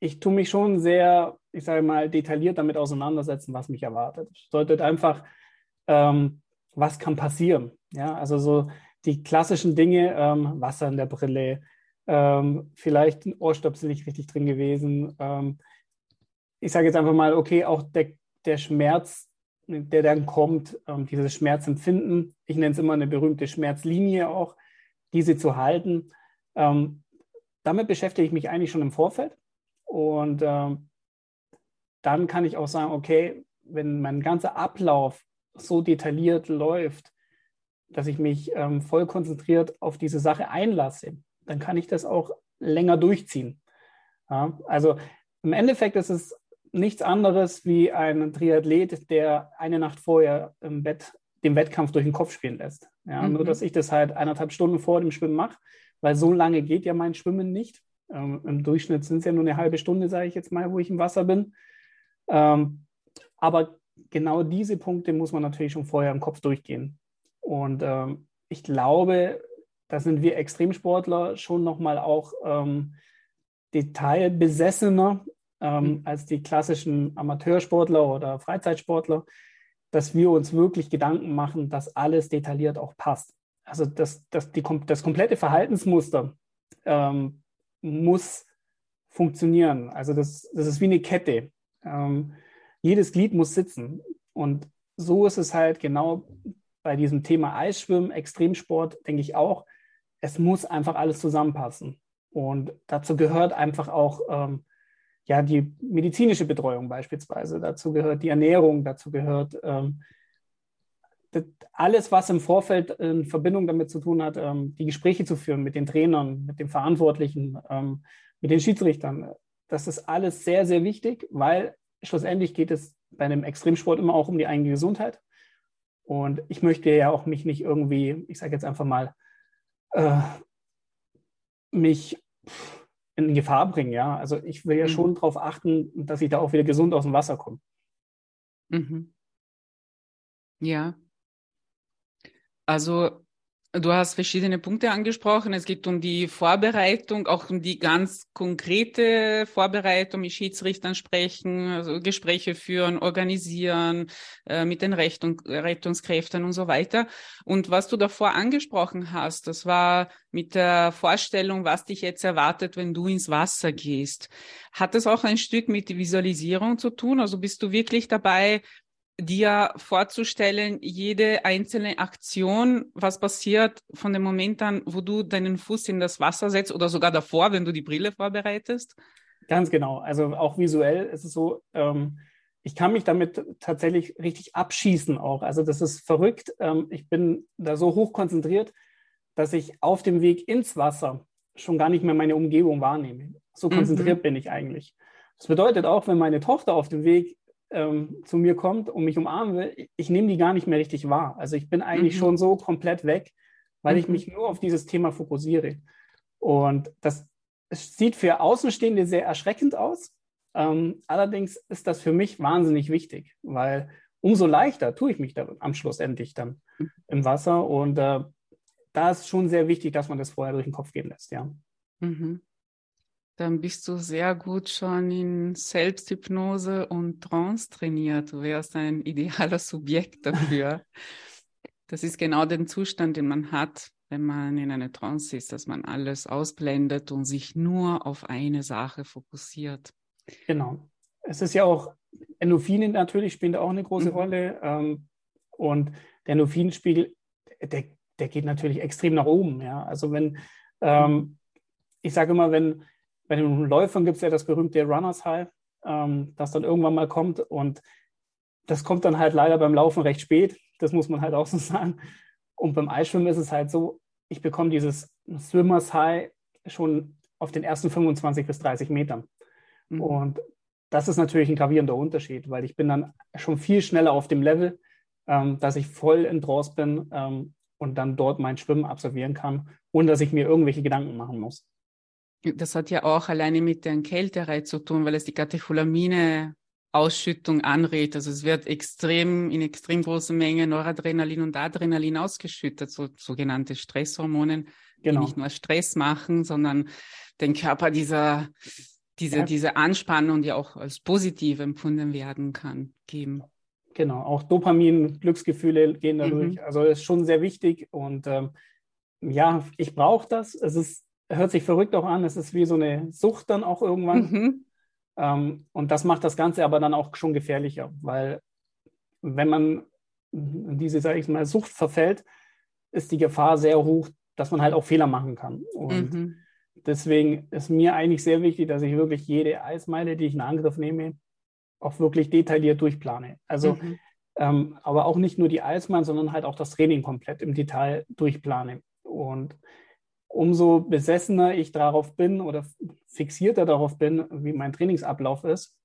ich 0.00 0.20
tue 0.20 0.32
mich 0.32 0.48
schon 0.48 0.78
sehr, 0.78 1.38
ich 1.56 1.64
sage 1.64 1.82
mal, 1.82 2.10
detailliert 2.10 2.58
damit 2.58 2.76
auseinandersetzen, 2.76 3.54
was 3.54 3.68
mich 3.68 3.82
erwartet. 3.82 4.28
Das 4.30 4.44
bedeutet 4.50 4.80
einfach, 4.82 5.24
ähm, 5.86 6.42
was 6.74 6.98
kann 6.98 7.16
passieren. 7.16 7.72
Ja, 7.90 8.14
also 8.14 8.38
so 8.38 8.70
die 9.06 9.22
klassischen 9.22 9.74
Dinge, 9.74 10.14
ähm, 10.14 10.60
Wasser 10.60 10.88
in 10.88 10.98
der 10.98 11.06
Brille, 11.06 11.62
ähm, 12.06 12.72
vielleicht 12.74 13.24
ein 13.24 13.34
Ohrstöpsel 13.38 13.88
nicht 13.88 14.06
richtig 14.06 14.26
drin 14.26 14.44
gewesen. 14.44 15.16
Ähm, 15.18 15.58
ich 16.60 16.72
sage 16.72 16.86
jetzt 16.86 16.96
einfach 16.96 17.14
mal, 17.14 17.32
okay, 17.32 17.64
auch 17.64 17.82
der, 17.82 18.12
der 18.44 18.58
Schmerz, 18.58 19.30
der 19.66 20.02
dann 20.02 20.26
kommt, 20.26 20.78
ähm, 20.86 21.06
dieses 21.06 21.34
Schmerzempfinden, 21.34 22.34
ich 22.44 22.56
nenne 22.56 22.72
es 22.72 22.78
immer 22.78 22.92
eine 22.92 23.06
berühmte 23.06 23.48
Schmerzlinie 23.48 24.28
auch, 24.28 24.56
diese 25.12 25.36
zu 25.36 25.56
halten. 25.56 26.12
Ähm, 26.54 27.02
damit 27.62 27.88
beschäftige 27.88 28.26
ich 28.26 28.32
mich 28.32 28.50
eigentlich 28.50 28.70
schon 28.70 28.82
im 28.82 28.92
Vorfeld. 28.92 29.36
Und 29.84 30.42
dann 32.06 32.28
kann 32.28 32.44
ich 32.44 32.56
auch 32.56 32.68
sagen, 32.68 32.92
okay, 32.92 33.44
wenn 33.64 34.00
mein 34.00 34.20
ganzer 34.20 34.56
Ablauf 34.56 35.24
so 35.54 35.82
detailliert 35.82 36.48
läuft, 36.48 37.12
dass 37.88 38.06
ich 38.06 38.18
mich 38.18 38.52
ähm, 38.54 38.80
voll 38.80 39.06
konzentriert 39.06 39.80
auf 39.82 39.98
diese 39.98 40.20
Sache 40.20 40.48
einlasse, 40.48 41.16
dann 41.46 41.58
kann 41.58 41.76
ich 41.76 41.88
das 41.88 42.04
auch 42.04 42.30
länger 42.60 42.96
durchziehen. 42.96 43.60
Ja, 44.30 44.56
also 44.66 44.96
im 45.42 45.52
Endeffekt 45.52 45.96
ist 45.96 46.10
es 46.10 46.34
nichts 46.70 47.02
anderes 47.02 47.64
wie 47.64 47.90
ein 47.90 48.32
Triathlet, 48.32 49.10
der 49.10 49.50
eine 49.58 49.80
Nacht 49.80 49.98
vorher 49.98 50.54
im 50.60 50.84
Bett 50.84 51.12
den 51.42 51.56
Wettkampf 51.56 51.90
durch 51.90 52.04
den 52.04 52.12
Kopf 52.12 52.32
spielen 52.32 52.58
lässt. 52.58 52.88
Ja, 53.04 53.22
mhm. 53.22 53.34
Nur, 53.34 53.44
dass 53.44 53.62
ich 53.62 53.72
das 53.72 53.90
halt 53.90 54.12
eineinhalb 54.12 54.52
Stunden 54.52 54.78
vor 54.78 55.00
dem 55.00 55.10
Schwimmen 55.10 55.34
mache, 55.34 55.58
weil 56.00 56.14
so 56.14 56.32
lange 56.32 56.62
geht 56.62 56.84
ja 56.84 56.94
mein 56.94 57.14
Schwimmen 57.14 57.52
nicht. 57.52 57.82
Ähm, 58.12 58.42
Im 58.44 58.62
Durchschnitt 58.62 59.04
sind 59.04 59.18
es 59.18 59.24
ja 59.24 59.32
nur 59.32 59.42
eine 59.42 59.56
halbe 59.56 59.78
Stunde, 59.78 60.08
sage 60.08 60.28
ich 60.28 60.34
jetzt 60.36 60.52
mal, 60.52 60.70
wo 60.70 60.78
ich 60.78 60.90
im 60.90 60.98
Wasser 60.98 61.24
bin. 61.24 61.52
Ähm, 62.28 62.86
aber 63.38 63.78
genau 64.10 64.42
diese 64.42 64.76
Punkte 64.76 65.12
muss 65.12 65.32
man 65.32 65.42
natürlich 65.42 65.72
schon 65.72 65.84
vorher 65.84 66.12
im 66.12 66.20
Kopf 66.20 66.40
durchgehen. 66.40 66.98
Und 67.40 67.82
ähm, 67.82 68.26
ich 68.48 68.62
glaube, 68.62 69.42
da 69.88 70.00
sind 70.00 70.22
wir 70.22 70.36
Extremsportler 70.36 71.36
schon 71.36 71.64
nochmal 71.64 71.98
auch 71.98 72.32
ähm, 72.44 72.94
detailbesessener 73.74 75.24
ähm, 75.60 75.84
mhm. 75.84 76.02
als 76.04 76.26
die 76.26 76.42
klassischen 76.42 77.16
Amateursportler 77.16 78.06
oder 78.06 78.38
Freizeitsportler, 78.38 79.24
dass 79.90 80.14
wir 80.14 80.30
uns 80.30 80.52
wirklich 80.52 80.90
Gedanken 80.90 81.34
machen, 81.34 81.70
dass 81.70 81.94
alles 81.96 82.28
detailliert 82.28 82.78
auch 82.78 82.96
passt. 82.96 83.34
Also 83.64 83.84
dass, 83.84 84.26
dass 84.30 84.52
die, 84.52 84.62
das 84.86 85.02
komplette 85.02 85.36
Verhaltensmuster 85.36 86.36
ähm, 86.84 87.42
muss 87.80 88.46
funktionieren. 89.08 89.90
Also 89.90 90.12
das, 90.12 90.48
das 90.52 90.66
ist 90.66 90.80
wie 90.80 90.86
eine 90.86 91.00
Kette. 91.00 91.50
Ähm, 91.86 92.34
jedes 92.82 93.12
Glied 93.12 93.32
muss 93.32 93.54
sitzen. 93.54 94.02
Und 94.32 94.68
so 94.96 95.26
ist 95.26 95.38
es 95.38 95.54
halt 95.54 95.80
genau 95.80 96.28
bei 96.82 96.96
diesem 96.96 97.22
Thema 97.22 97.56
Eisschwimmen, 97.56 98.10
Extremsport, 98.10 98.98
denke 99.06 99.20
ich 99.20 99.34
auch. 99.34 99.64
Es 100.20 100.38
muss 100.38 100.64
einfach 100.64 100.94
alles 100.94 101.20
zusammenpassen. 101.20 102.00
Und 102.30 102.72
dazu 102.86 103.16
gehört 103.16 103.52
einfach 103.52 103.88
auch 103.88 104.20
ähm, 104.28 104.64
ja, 105.24 105.42
die 105.42 105.72
medizinische 105.80 106.44
Betreuung 106.44 106.88
beispielsweise. 106.88 107.60
Dazu 107.60 107.92
gehört 107.92 108.22
die 108.22 108.28
Ernährung, 108.28 108.84
dazu 108.84 109.10
gehört 109.10 109.58
ähm, 109.62 110.02
alles, 111.72 112.12
was 112.12 112.30
im 112.30 112.40
Vorfeld 112.40 112.90
in 112.90 113.26
Verbindung 113.26 113.66
damit 113.66 113.90
zu 113.90 114.00
tun 114.00 114.22
hat, 114.22 114.36
ähm, 114.36 114.74
die 114.76 114.86
Gespräche 114.86 115.24
zu 115.24 115.36
führen 115.36 115.62
mit 115.62 115.74
den 115.74 115.86
Trainern, 115.86 116.46
mit 116.46 116.58
den 116.58 116.68
Verantwortlichen, 116.68 117.58
ähm, 117.68 118.04
mit 118.40 118.50
den 118.50 118.60
Schiedsrichtern, 118.60 119.34
das 119.68 119.88
ist 119.88 120.08
alles 120.08 120.44
sehr, 120.44 120.66
sehr 120.66 120.84
wichtig, 120.84 121.26
weil 121.30 121.74
schlussendlich 122.06 122.54
geht 122.54 122.70
es 122.70 122.96
bei 123.10 123.24
einem 123.24 123.44
Extremsport 123.44 123.98
immer 123.98 124.14
auch 124.14 124.28
um 124.28 124.38
die 124.38 124.46
eigene 124.46 124.70
Gesundheit. 124.70 125.20
Und 126.04 126.42
ich 126.48 126.62
möchte 126.62 126.90
ja 126.90 127.10
auch 127.10 127.26
mich 127.26 127.44
nicht 127.44 127.60
irgendwie, 127.60 128.24
ich 128.28 128.38
sage 128.38 128.52
jetzt 128.52 128.64
einfach 128.64 128.84
mal, 128.84 129.14
äh, 129.92 130.20
mich 131.72 132.22
in 133.16 133.34
Gefahr 133.34 133.70
bringen, 133.70 133.92
ja. 133.92 134.16
Also 134.16 134.42
ich 134.42 134.66
will 134.66 134.76
ja 134.76 134.84
mhm. 134.84 134.90
schon 134.90 135.14
darauf 135.14 135.36
achten, 135.36 135.90
dass 136.06 136.22
ich 136.22 136.30
da 136.30 136.38
auch 136.38 136.52
wieder 136.52 136.64
gesund 136.64 136.94
aus 136.94 137.04
dem 137.04 137.12
Wasser 137.12 137.36
komme. 137.36 137.60
Mhm. 138.68 139.14
Ja, 140.60 140.94
also 142.66 143.25
du 143.80 143.92
hast 143.92 144.14
verschiedene 144.14 144.58
Punkte 144.58 144.90
angesprochen. 144.90 145.52
Es 145.52 145.64
geht 145.64 145.86
um 145.86 146.00
die 146.00 146.28
Vorbereitung, 146.28 147.26
auch 147.26 147.50
um 147.50 147.62
die 147.62 147.78
ganz 147.78 148.28
konkrete 148.32 149.46
Vorbereitung 149.46 150.20
mit 150.20 150.32
Schiedsrichtern 150.32 150.94
sprechen, 150.94 151.68
also 151.68 152.00
Gespräche 152.00 152.54
führen, 152.54 152.98
organisieren 152.98 154.10
äh, 154.46 154.64
mit 154.64 154.82
den 154.82 154.92
Rettung, 154.92 155.40
Rettungskräften 155.46 156.44
und 156.44 156.52
so 156.52 156.66
weiter. 156.66 157.06
Und 157.44 157.70
was 157.70 157.88
du 157.88 157.96
davor 157.96 158.32
angesprochen 158.32 159.12
hast, 159.12 159.46
das 159.46 159.66
war 159.66 160.08
mit 160.30 160.54
der 160.54 160.92
Vorstellung, 160.92 161.64
was 161.64 161.84
dich 161.84 162.00
jetzt 162.02 162.24
erwartet, 162.24 162.76
wenn 162.76 162.94
du 162.94 163.06
ins 163.06 163.28
Wasser 163.28 163.72
gehst. 163.72 164.28
Hat 164.72 164.94
das 164.94 165.06
auch 165.06 165.24
ein 165.24 165.38
Stück 165.38 165.68
mit 165.68 165.88
Visualisierung 165.88 166.78
zu 166.78 166.90
tun? 166.90 167.20
Also 167.20 167.38
bist 167.38 167.62
du 167.62 167.72
wirklich 167.72 168.08
dabei, 168.08 168.62
dir 169.18 169.72
vorzustellen, 169.76 170.78
jede 170.82 171.44
einzelne 171.44 171.98
Aktion, 171.98 172.90
was 172.94 173.18
passiert 173.18 173.82
von 173.94 174.12
dem 174.12 174.22
Moment 174.22 174.60
an, 174.62 174.82
wo 174.84 175.00
du 175.00 175.22
deinen 175.22 175.56
Fuß 175.56 175.88
in 175.88 176.00
das 176.00 176.20
Wasser 176.20 176.50
setzt 176.50 176.72
oder 176.72 176.88
sogar 176.88 177.10
davor, 177.10 177.52
wenn 177.52 177.64
du 177.64 177.72
die 177.72 177.82
Brille 177.82 178.12
vorbereitest? 178.12 178.94
Ganz 179.48 179.70
genau. 179.70 179.98
Also 179.98 180.34
auch 180.34 180.58
visuell 180.58 181.06
ist 181.06 181.24
es 181.24 181.32
so, 181.32 181.62
ähm, 181.72 182.18
ich 182.62 182.74
kann 182.74 182.92
mich 182.92 183.04
damit 183.04 183.44
tatsächlich 183.60 184.18
richtig 184.18 184.54
abschießen 184.56 185.18
auch. 185.18 185.42
Also 185.42 185.62
das 185.62 185.80
ist 185.80 186.04
verrückt. 186.04 186.52
Ähm, 186.58 186.88
ich 186.90 187.08
bin 187.08 187.46
da 187.56 187.76
so 187.76 187.94
hoch 187.94 188.12
konzentriert, 188.12 188.72
dass 189.36 189.52
ich 189.52 189.80
auf 189.80 190.02
dem 190.02 190.20
Weg 190.20 190.48
ins 190.48 190.76
Wasser 190.76 191.24
schon 191.54 191.78
gar 191.78 191.88
nicht 191.88 192.02
mehr 192.02 192.14
meine 192.14 192.34
Umgebung 192.34 192.80
wahrnehme. 192.80 193.34
So 193.54 193.68
konzentriert 193.68 194.18
mhm. 194.18 194.22
bin 194.22 194.36
ich 194.36 194.50
eigentlich. 194.50 194.94
Das 195.38 195.46
bedeutet 195.46 195.84
auch, 195.86 196.08
wenn 196.08 196.18
meine 196.18 196.40
Tochter 196.40 196.74
auf 196.74 196.88
dem 196.88 197.04
Weg 197.04 197.36
ähm, 197.70 198.22
zu 198.24 198.36
mir 198.36 198.54
kommt 198.54 198.88
und 198.88 199.04
mich 199.04 199.18
umarmen 199.18 199.56
will, 199.56 199.88
ich 199.96 200.10
nehme 200.10 200.28
die 200.28 200.36
gar 200.36 200.54
nicht 200.54 200.66
mehr 200.66 200.78
richtig 200.78 201.08
wahr. 201.08 201.36
Also 201.38 201.56
ich 201.56 201.68
bin 201.68 201.82
eigentlich 201.82 202.14
mhm. 202.14 202.18
schon 202.18 202.36
so 202.36 202.56
komplett 202.56 203.04
weg, 203.04 203.32
weil 203.82 203.94
mhm. 203.94 204.00
ich 204.00 204.08
mich 204.08 204.28
nur 204.28 204.48
auf 204.48 204.60
dieses 204.60 204.86
Thema 204.86 205.12
fokussiere. 205.12 205.76
Und 206.38 206.92
das 207.00 207.26
sieht 207.70 208.16
für 208.16 208.40
Außenstehende 208.40 209.06
sehr 209.06 209.24
erschreckend 209.24 209.74
aus. 209.76 210.12
Ähm, 210.54 211.02
allerdings 211.06 211.56
ist 211.68 211.86
das 211.86 212.00
für 212.00 212.12
mich 212.12 212.38
wahnsinnig 212.38 212.88
wichtig, 212.88 213.34
weil 213.42 213.90
umso 214.20 214.46
leichter 214.46 214.94
tue 214.94 215.10
ich 215.10 215.18
mich 215.18 215.34
da 215.34 215.48
am 215.58 215.74
Schluss 215.74 216.00
endlich 216.00 216.34
dann 216.34 216.60
mhm. 216.78 216.90
im 217.08 217.24
Wasser. 217.24 217.66
Und 217.66 217.98
äh, 217.98 218.20
da 218.92 219.10
ist 219.10 219.28
schon 219.28 219.48
sehr 219.48 219.68
wichtig, 219.68 219.92
dass 219.92 220.08
man 220.08 220.18
das 220.18 220.30
vorher 220.30 220.52
durch 220.52 220.64
den 220.64 220.72
Kopf 220.72 220.92
gehen 220.92 221.08
lässt, 221.08 221.32
ja. 221.32 221.50
Mhm 222.00 222.40
dann 223.36 223.60
bist 223.60 223.86
du 223.86 223.98
sehr 223.98 224.34
gut 224.34 224.68
schon 224.70 225.10
in 225.10 225.54
Selbsthypnose 225.54 226.86
und 226.86 227.20
Trance 227.20 227.68
trainiert. 227.68 228.32
Du 228.32 228.40
wärst 228.40 228.74
ein 228.76 229.02
idealer 229.02 229.58
Subjekt 229.58 230.24
dafür. 230.24 230.82
das 231.86 232.02
ist 232.02 232.16
genau 232.18 232.46
der 232.46 232.66
Zustand, 232.66 233.18
den 233.18 233.28
man 233.28 233.52
hat, 233.52 233.90
wenn 234.08 234.22
man 234.22 234.56
in 234.56 234.70
einer 234.70 234.90
Trance 234.90 235.36
ist, 235.36 235.52
dass 235.52 235.66
man 235.66 235.84
alles 235.84 236.26
ausblendet 236.26 237.12
und 237.12 237.26
sich 237.26 237.54
nur 237.54 238.06
auf 238.06 238.24
eine 238.24 238.62
Sache 238.62 239.04
fokussiert. 239.04 239.92
Genau. 240.46 240.88
Es 241.22 241.42
ist 241.42 241.52
ja 241.52 241.64
auch, 241.64 241.92
Endorphine 242.38 242.88
natürlich 242.88 243.34
spielen 243.34 243.52
da 243.52 243.60
auch 243.60 243.70
eine 243.70 243.84
große 243.84 244.10
mhm. 244.10 244.16
Rolle. 244.16 244.60
Ähm, 244.62 245.08
und 245.50 245.90
der 246.26 246.32
Endorphinspiegel, 246.32 247.14
der, 247.60 247.84
der 248.18 248.28
geht 248.28 248.46
natürlich 248.46 248.80
extrem 248.80 249.12
nach 249.14 249.26
oben. 249.26 249.60
Ja? 249.60 249.82
Also 249.84 250.10
wenn, 250.10 250.38
ähm, 250.80 251.36
ich 252.00 252.14
sage 252.14 252.32
immer, 252.32 252.50
wenn, 252.50 252.84
bei 253.28 253.36
den 253.36 253.64
Läufern 253.66 254.04
gibt 254.04 254.16
es 254.16 254.22
ja 254.22 254.30
das 254.30 254.44
berühmte 254.44 254.82
Runners 254.84 255.24
High, 255.24 255.48
ähm, 255.84 256.34
das 256.36 256.52
dann 256.52 256.64
irgendwann 256.64 256.94
mal 256.94 257.08
kommt 257.08 257.40
und 257.40 257.82
das 258.66 258.84
kommt 258.84 259.04
dann 259.04 259.18
halt 259.18 259.34
leider 259.34 259.58
beim 259.58 259.74
Laufen 259.74 260.02
recht 260.02 260.20
spät. 260.20 260.58
Das 260.78 260.92
muss 260.92 261.08
man 261.08 261.20
halt 261.20 261.34
auch 261.34 261.46
so 261.46 261.58
sagen. 261.58 262.00
Und 262.56 262.74
beim 262.74 262.88
Eisschwimmen 262.88 263.28
ist 263.28 263.36
es 263.36 263.52
halt 263.52 263.70
so, 263.70 264.00
ich 264.28 264.42
bekomme 264.42 264.70
dieses 264.70 265.12
Swimmers 265.38 265.94
High 265.94 266.30
schon 266.66 267.16
auf 267.38 267.52
den 267.52 267.64
ersten 267.64 267.90
25 267.90 268.46
bis 268.46 268.58
30 268.58 268.90
Metern. 268.90 269.24
Mhm. 269.88 270.00
Und 270.00 270.40
das 270.90 271.08
ist 271.08 271.16
natürlich 271.16 271.48
ein 271.48 271.56
gravierender 271.56 271.94
Unterschied, 271.94 272.48
weil 272.48 272.64
ich 272.64 272.76
bin 272.76 272.88
dann 272.88 273.12
schon 273.34 273.58
viel 273.58 273.82
schneller 273.82 274.12
auf 274.12 274.28
dem 274.28 274.42
Level, 274.42 274.78
ähm, 275.26 275.58
dass 275.58 275.76
ich 275.76 275.88
voll 275.88 276.24
in 276.24 276.40
Draws 276.40 276.74
bin 276.74 277.10
ähm, 277.12 277.54
und 277.78 277.96
dann 277.96 278.16
dort 278.16 278.38
mein 278.38 278.56
Schwimmen 278.56 278.84
absolvieren 278.84 279.34
kann, 279.34 279.68
ohne 279.92 280.08
dass 280.08 280.20
ich 280.20 280.32
mir 280.32 280.46
irgendwelche 280.46 280.82
Gedanken 280.82 281.16
machen 281.16 281.38
muss. 281.38 281.66
Das 282.54 282.74
hat 282.74 282.90
ja 282.90 283.02
auch 283.04 283.28
alleine 283.28 283.60
mit 283.60 283.84
der 283.84 284.00
Kälterei 284.02 284.60
zu 284.60 284.78
tun, 284.78 285.04
weil 285.04 285.14
es 285.14 285.24
die 285.24 285.32
Katecholamine 285.32 286.54
Ausschüttung 286.92 287.60
anregt. 287.62 288.16
Also 288.16 288.30
es 288.30 288.44
wird 288.44 288.66
extrem 288.66 289.50
in 289.50 289.62
extrem 289.62 290.02
großer 290.02 290.32
Menge 290.32 290.66
Noradrenalin 290.66 291.42
und 291.42 291.56
Adrenalin 291.56 292.16
ausgeschüttet, 292.16 292.90
so 292.90 293.08
sogenannte 293.16 293.74
Stresshormonen, 293.74 294.68
genau. 295.02 295.20
die 295.20 295.26
nicht 295.26 295.36
nur 295.36 295.50
Stress 295.50 295.96
machen, 295.96 296.44
sondern 296.44 296.88
den 297.40 297.52
Körper 297.52 297.90
dieser 297.90 298.48
diese, 299.18 299.38
ja. 299.38 299.44
diese 299.44 299.76
Anspannung, 299.76 300.42
die 300.42 300.52
auch 300.52 300.76
als 300.76 301.00
positiv 301.00 301.60
empfunden 301.60 302.12
werden 302.12 302.52
kann, 302.52 302.92
geben. 303.06 303.42
Genau, 303.94 304.20
auch 304.20 304.42
Dopamin, 304.42 305.20
Glücksgefühle 305.20 305.94
gehen 305.94 306.18
dadurch. 306.18 306.56
Mhm. 306.56 306.60
Also 306.64 306.84
ist 306.84 307.02
schon 307.02 307.24
sehr 307.24 307.40
wichtig 307.40 307.88
und 307.90 308.26
ähm, 308.26 308.50
ja, 309.22 309.66
ich 309.78 309.94
brauche 309.94 310.28
das. 310.28 310.54
Es 310.54 310.76
ist 310.76 311.05
hört 311.28 311.50
sich 311.50 311.62
verrückt 311.62 311.94
auch 311.94 312.04
an. 312.04 312.24
Es 312.24 312.36
ist 312.36 312.54
wie 312.54 312.64
so 312.64 312.74
eine 312.74 313.10
Sucht 313.12 313.50
dann 313.50 313.64
auch 313.64 313.82
irgendwann. 313.82 314.30
Mhm. 314.30 314.64
Ähm, 315.16 315.66
und 315.72 315.90
das 315.90 316.04
macht 316.04 316.24
das 316.24 316.36
Ganze 316.36 316.64
aber 316.64 316.80
dann 316.80 316.94
auch 316.94 317.14
schon 317.16 317.32
gefährlicher, 317.32 317.92
weil 318.02 318.40
wenn 319.22 319.48
man 319.48 319.82
in 320.32 320.78
diese, 320.78 321.00
sage 321.00 321.18
ich 321.18 321.28
mal, 321.28 321.46
Sucht 321.46 321.70
verfällt, 321.70 322.24
ist 322.92 323.12
die 323.12 323.18
Gefahr 323.18 323.58
sehr 323.58 323.82
hoch, 323.82 324.08
dass 324.36 324.50
man 324.50 324.60
halt 324.60 324.74
auch 324.74 324.84
Fehler 324.84 325.06
machen 325.06 325.34
kann. 325.34 325.64
Und 325.74 326.12
mhm. 326.12 326.36
deswegen 326.74 327.48
ist 327.50 327.70
mir 327.70 327.94
eigentlich 327.94 328.22
sehr 328.22 328.42
wichtig, 328.42 328.68
dass 328.68 328.82
ich 328.82 328.94
wirklich 328.96 329.26
jede 329.26 329.62
Eismeile, 329.62 330.16
die 330.16 330.26
ich 330.26 330.34
in 330.34 330.40
Angriff 330.40 330.76
nehme, 330.76 331.16
auch 331.80 331.98
wirklich 331.98 332.30
detailliert 332.30 332.80
durchplane. 332.80 333.38
Also, 333.48 333.74
mhm. 333.74 333.98
ähm, 334.36 334.78
aber 334.82 335.06
auch 335.06 335.16
nicht 335.16 335.38
nur 335.38 335.48
die 335.48 335.62
Eismeilen, 335.62 336.04
sondern 336.04 336.32
halt 336.32 336.44
auch 336.44 336.54
das 336.54 336.70
Training 336.70 337.02
komplett 337.02 337.42
im 337.42 337.54
Detail 337.54 338.04
durchplane. 338.08 338.82
Und 339.02 339.56
umso 340.36 340.80
besessener 340.80 341.54
ich 341.54 341.72
darauf 341.72 342.14
bin 342.14 342.40
oder 342.40 342.64
fixierter 343.06 343.64
darauf 343.64 343.98
bin, 343.98 344.26
wie 344.30 344.52
mein 344.52 344.72
Trainingsablauf 344.72 345.44
ist, 345.44 345.76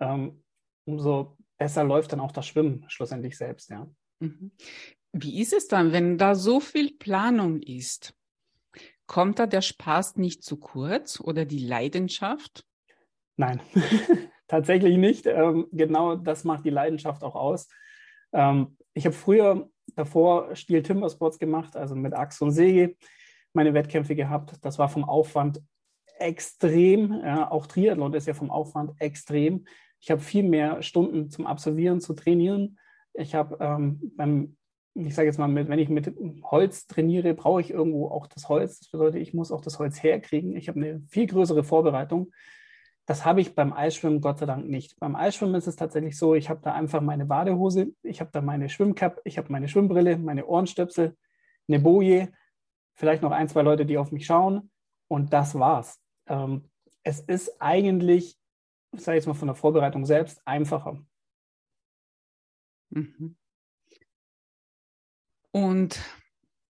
ähm, 0.00 0.42
umso 0.86 1.36
besser 1.58 1.84
läuft 1.84 2.12
dann 2.12 2.20
auch 2.20 2.32
das 2.32 2.46
Schwimmen 2.46 2.84
schlussendlich 2.88 3.36
selbst, 3.36 3.70
ja. 3.70 3.88
Mhm. 4.20 4.52
Wie 5.12 5.40
ist 5.40 5.52
es 5.52 5.68
dann, 5.68 5.92
wenn 5.92 6.18
da 6.18 6.34
so 6.34 6.60
viel 6.60 6.96
Planung 6.96 7.60
ist? 7.60 8.14
Kommt 9.06 9.38
da 9.38 9.46
der 9.46 9.62
Spaß 9.62 10.16
nicht 10.16 10.42
zu 10.42 10.58
kurz 10.58 11.20
oder 11.20 11.44
die 11.44 11.64
Leidenschaft? 11.66 12.66
Nein, 13.36 13.60
tatsächlich 14.48 14.98
nicht. 14.98 15.26
Ähm, 15.26 15.66
genau 15.72 16.16
das 16.16 16.44
macht 16.44 16.64
die 16.64 16.70
Leidenschaft 16.70 17.22
auch 17.22 17.34
aus. 17.34 17.68
Ähm, 18.32 18.76
ich 18.92 19.06
habe 19.06 19.14
früher 19.14 19.70
davor 19.96 20.54
Stil 20.54 20.82
Timber 20.82 21.08
Sports 21.08 21.38
gemacht, 21.38 21.76
also 21.76 21.94
mit 21.94 22.14
Axt 22.14 22.42
und 22.42 22.50
Säge 22.50 22.96
meine 23.58 23.74
Wettkämpfe 23.74 24.14
gehabt. 24.14 24.52
Das 24.62 24.78
war 24.78 24.88
vom 24.88 25.04
Aufwand 25.04 25.60
extrem. 26.20 27.12
Ja, 27.24 27.50
auch 27.50 27.66
Triathlon 27.66 28.14
ist 28.14 28.26
ja 28.26 28.34
vom 28.34 28.50
Aufwand 28.50 28.92
extrem. 29.00 29.66
Ich 30.00 30.10
habe 30.10 30.20
viel 30.20 30.44
mehr 30.44 30.80
Stunden 30.80 31.28
zum 31.28 31.46
Absolvieren, 31.46 32.00
zu 32.00 32.14
trainieren. 32.14 32.78
Ich 33.14 33.34
habe 33.34 33.58
ähm, 33.60 34.12
beim, 34.16 34.56
ich 34.94 35.14
sage 35.14 35.26
jetzt 35.26 35.38
mal, 35.38 35.52
wenn 35.52 35.78
ich 35.78 35.88
mit 35.88 36.14
Holz 36.44 36.86
trainiere, 36.86 37.34
brauche 37.34 37.60
ich 37.60 37.70
irgendwo 37.70 38.08
auch 38.08 38.28
das 38.28 38.48
Holz. 38.48 38.78
Das 38.78 38.90
bedeutet, 38.90 39.20
ich 39.20 39.34
muss 39.34 39.50
auch 39.50 39.60
das 39.60 39.80
Holz 39.80 40.02
herkriegen. 40.02 40.56
Ich 40.56 40.68
habe 40.68 40.80
eine 40.80 41.02
viel 41.08 41.26
größere 41.26 41.64
Vorbereitung. 41.64 42.30
Das 43.06 43.24
habe 43.24 43.40
ich 43.40 43.56
beim 43.56 43.72
Eisschwimmen 43.72 44.20
Gott 44.20 44.38
sei 44.38 44.46
Dank 44.46 44.68
nicht. 44.68 45.00
Beim 45.00 45.16
Eisschwimmen 45.16 45.56
ist 45.56 45.66
es 45.66 45.74
tatsächlich 45.74 46.16
so, 46.16 46.36
ich 46.36 46.48
habe 46.48 46.60
da 46.62 46.74
einfach 46.74 47.00
meine 47.00 47.26
Badehose, 47.26 47.88
ich 48.02 48.20
habe 48.20 48.30
da 48.32 48.40
meine 48.40 48.68
Schwimmcap, 48.68 49.20
ich 49.24 49.36
habe 49.36 49.50
meine 49.50 49.66
Schwimmbrille, 49.66 50.16
meine 50.18 50.46
Ohrenstöpsel, 50.46 51.16
eine 51.66 51.80
Boje, 51.80 52.28
vielleicht 52.98 53.22
noch 53.22 53.30
ein, 53.30 53.48
zwei 53.48 53.62
Leute, 53.62 53.86
die 53.86 53.96
auf 53.96 54.10
mich 54.10 54.26
schauen 54.26 54.70
und 55.06 55.32
das 55.32 55.54
war's. 55.54 56.00
Ähm, 56.26 56.68
es 57.04 57.20
ist 57.20 57.62
eigentlich, 57.62 58.36
ich 58.92 59.00
sage 59.00 59.16
jetzt 59.16 59.26
mal 59.26 59.34
von 59.34 59.48
der 59.48 59.54
Vorbereitung 59.54 60.04
selbst, 60.04 60.42
einfacher. 60.44 61.00
Mhm. 62.90 63.36
Und 65.52 66.00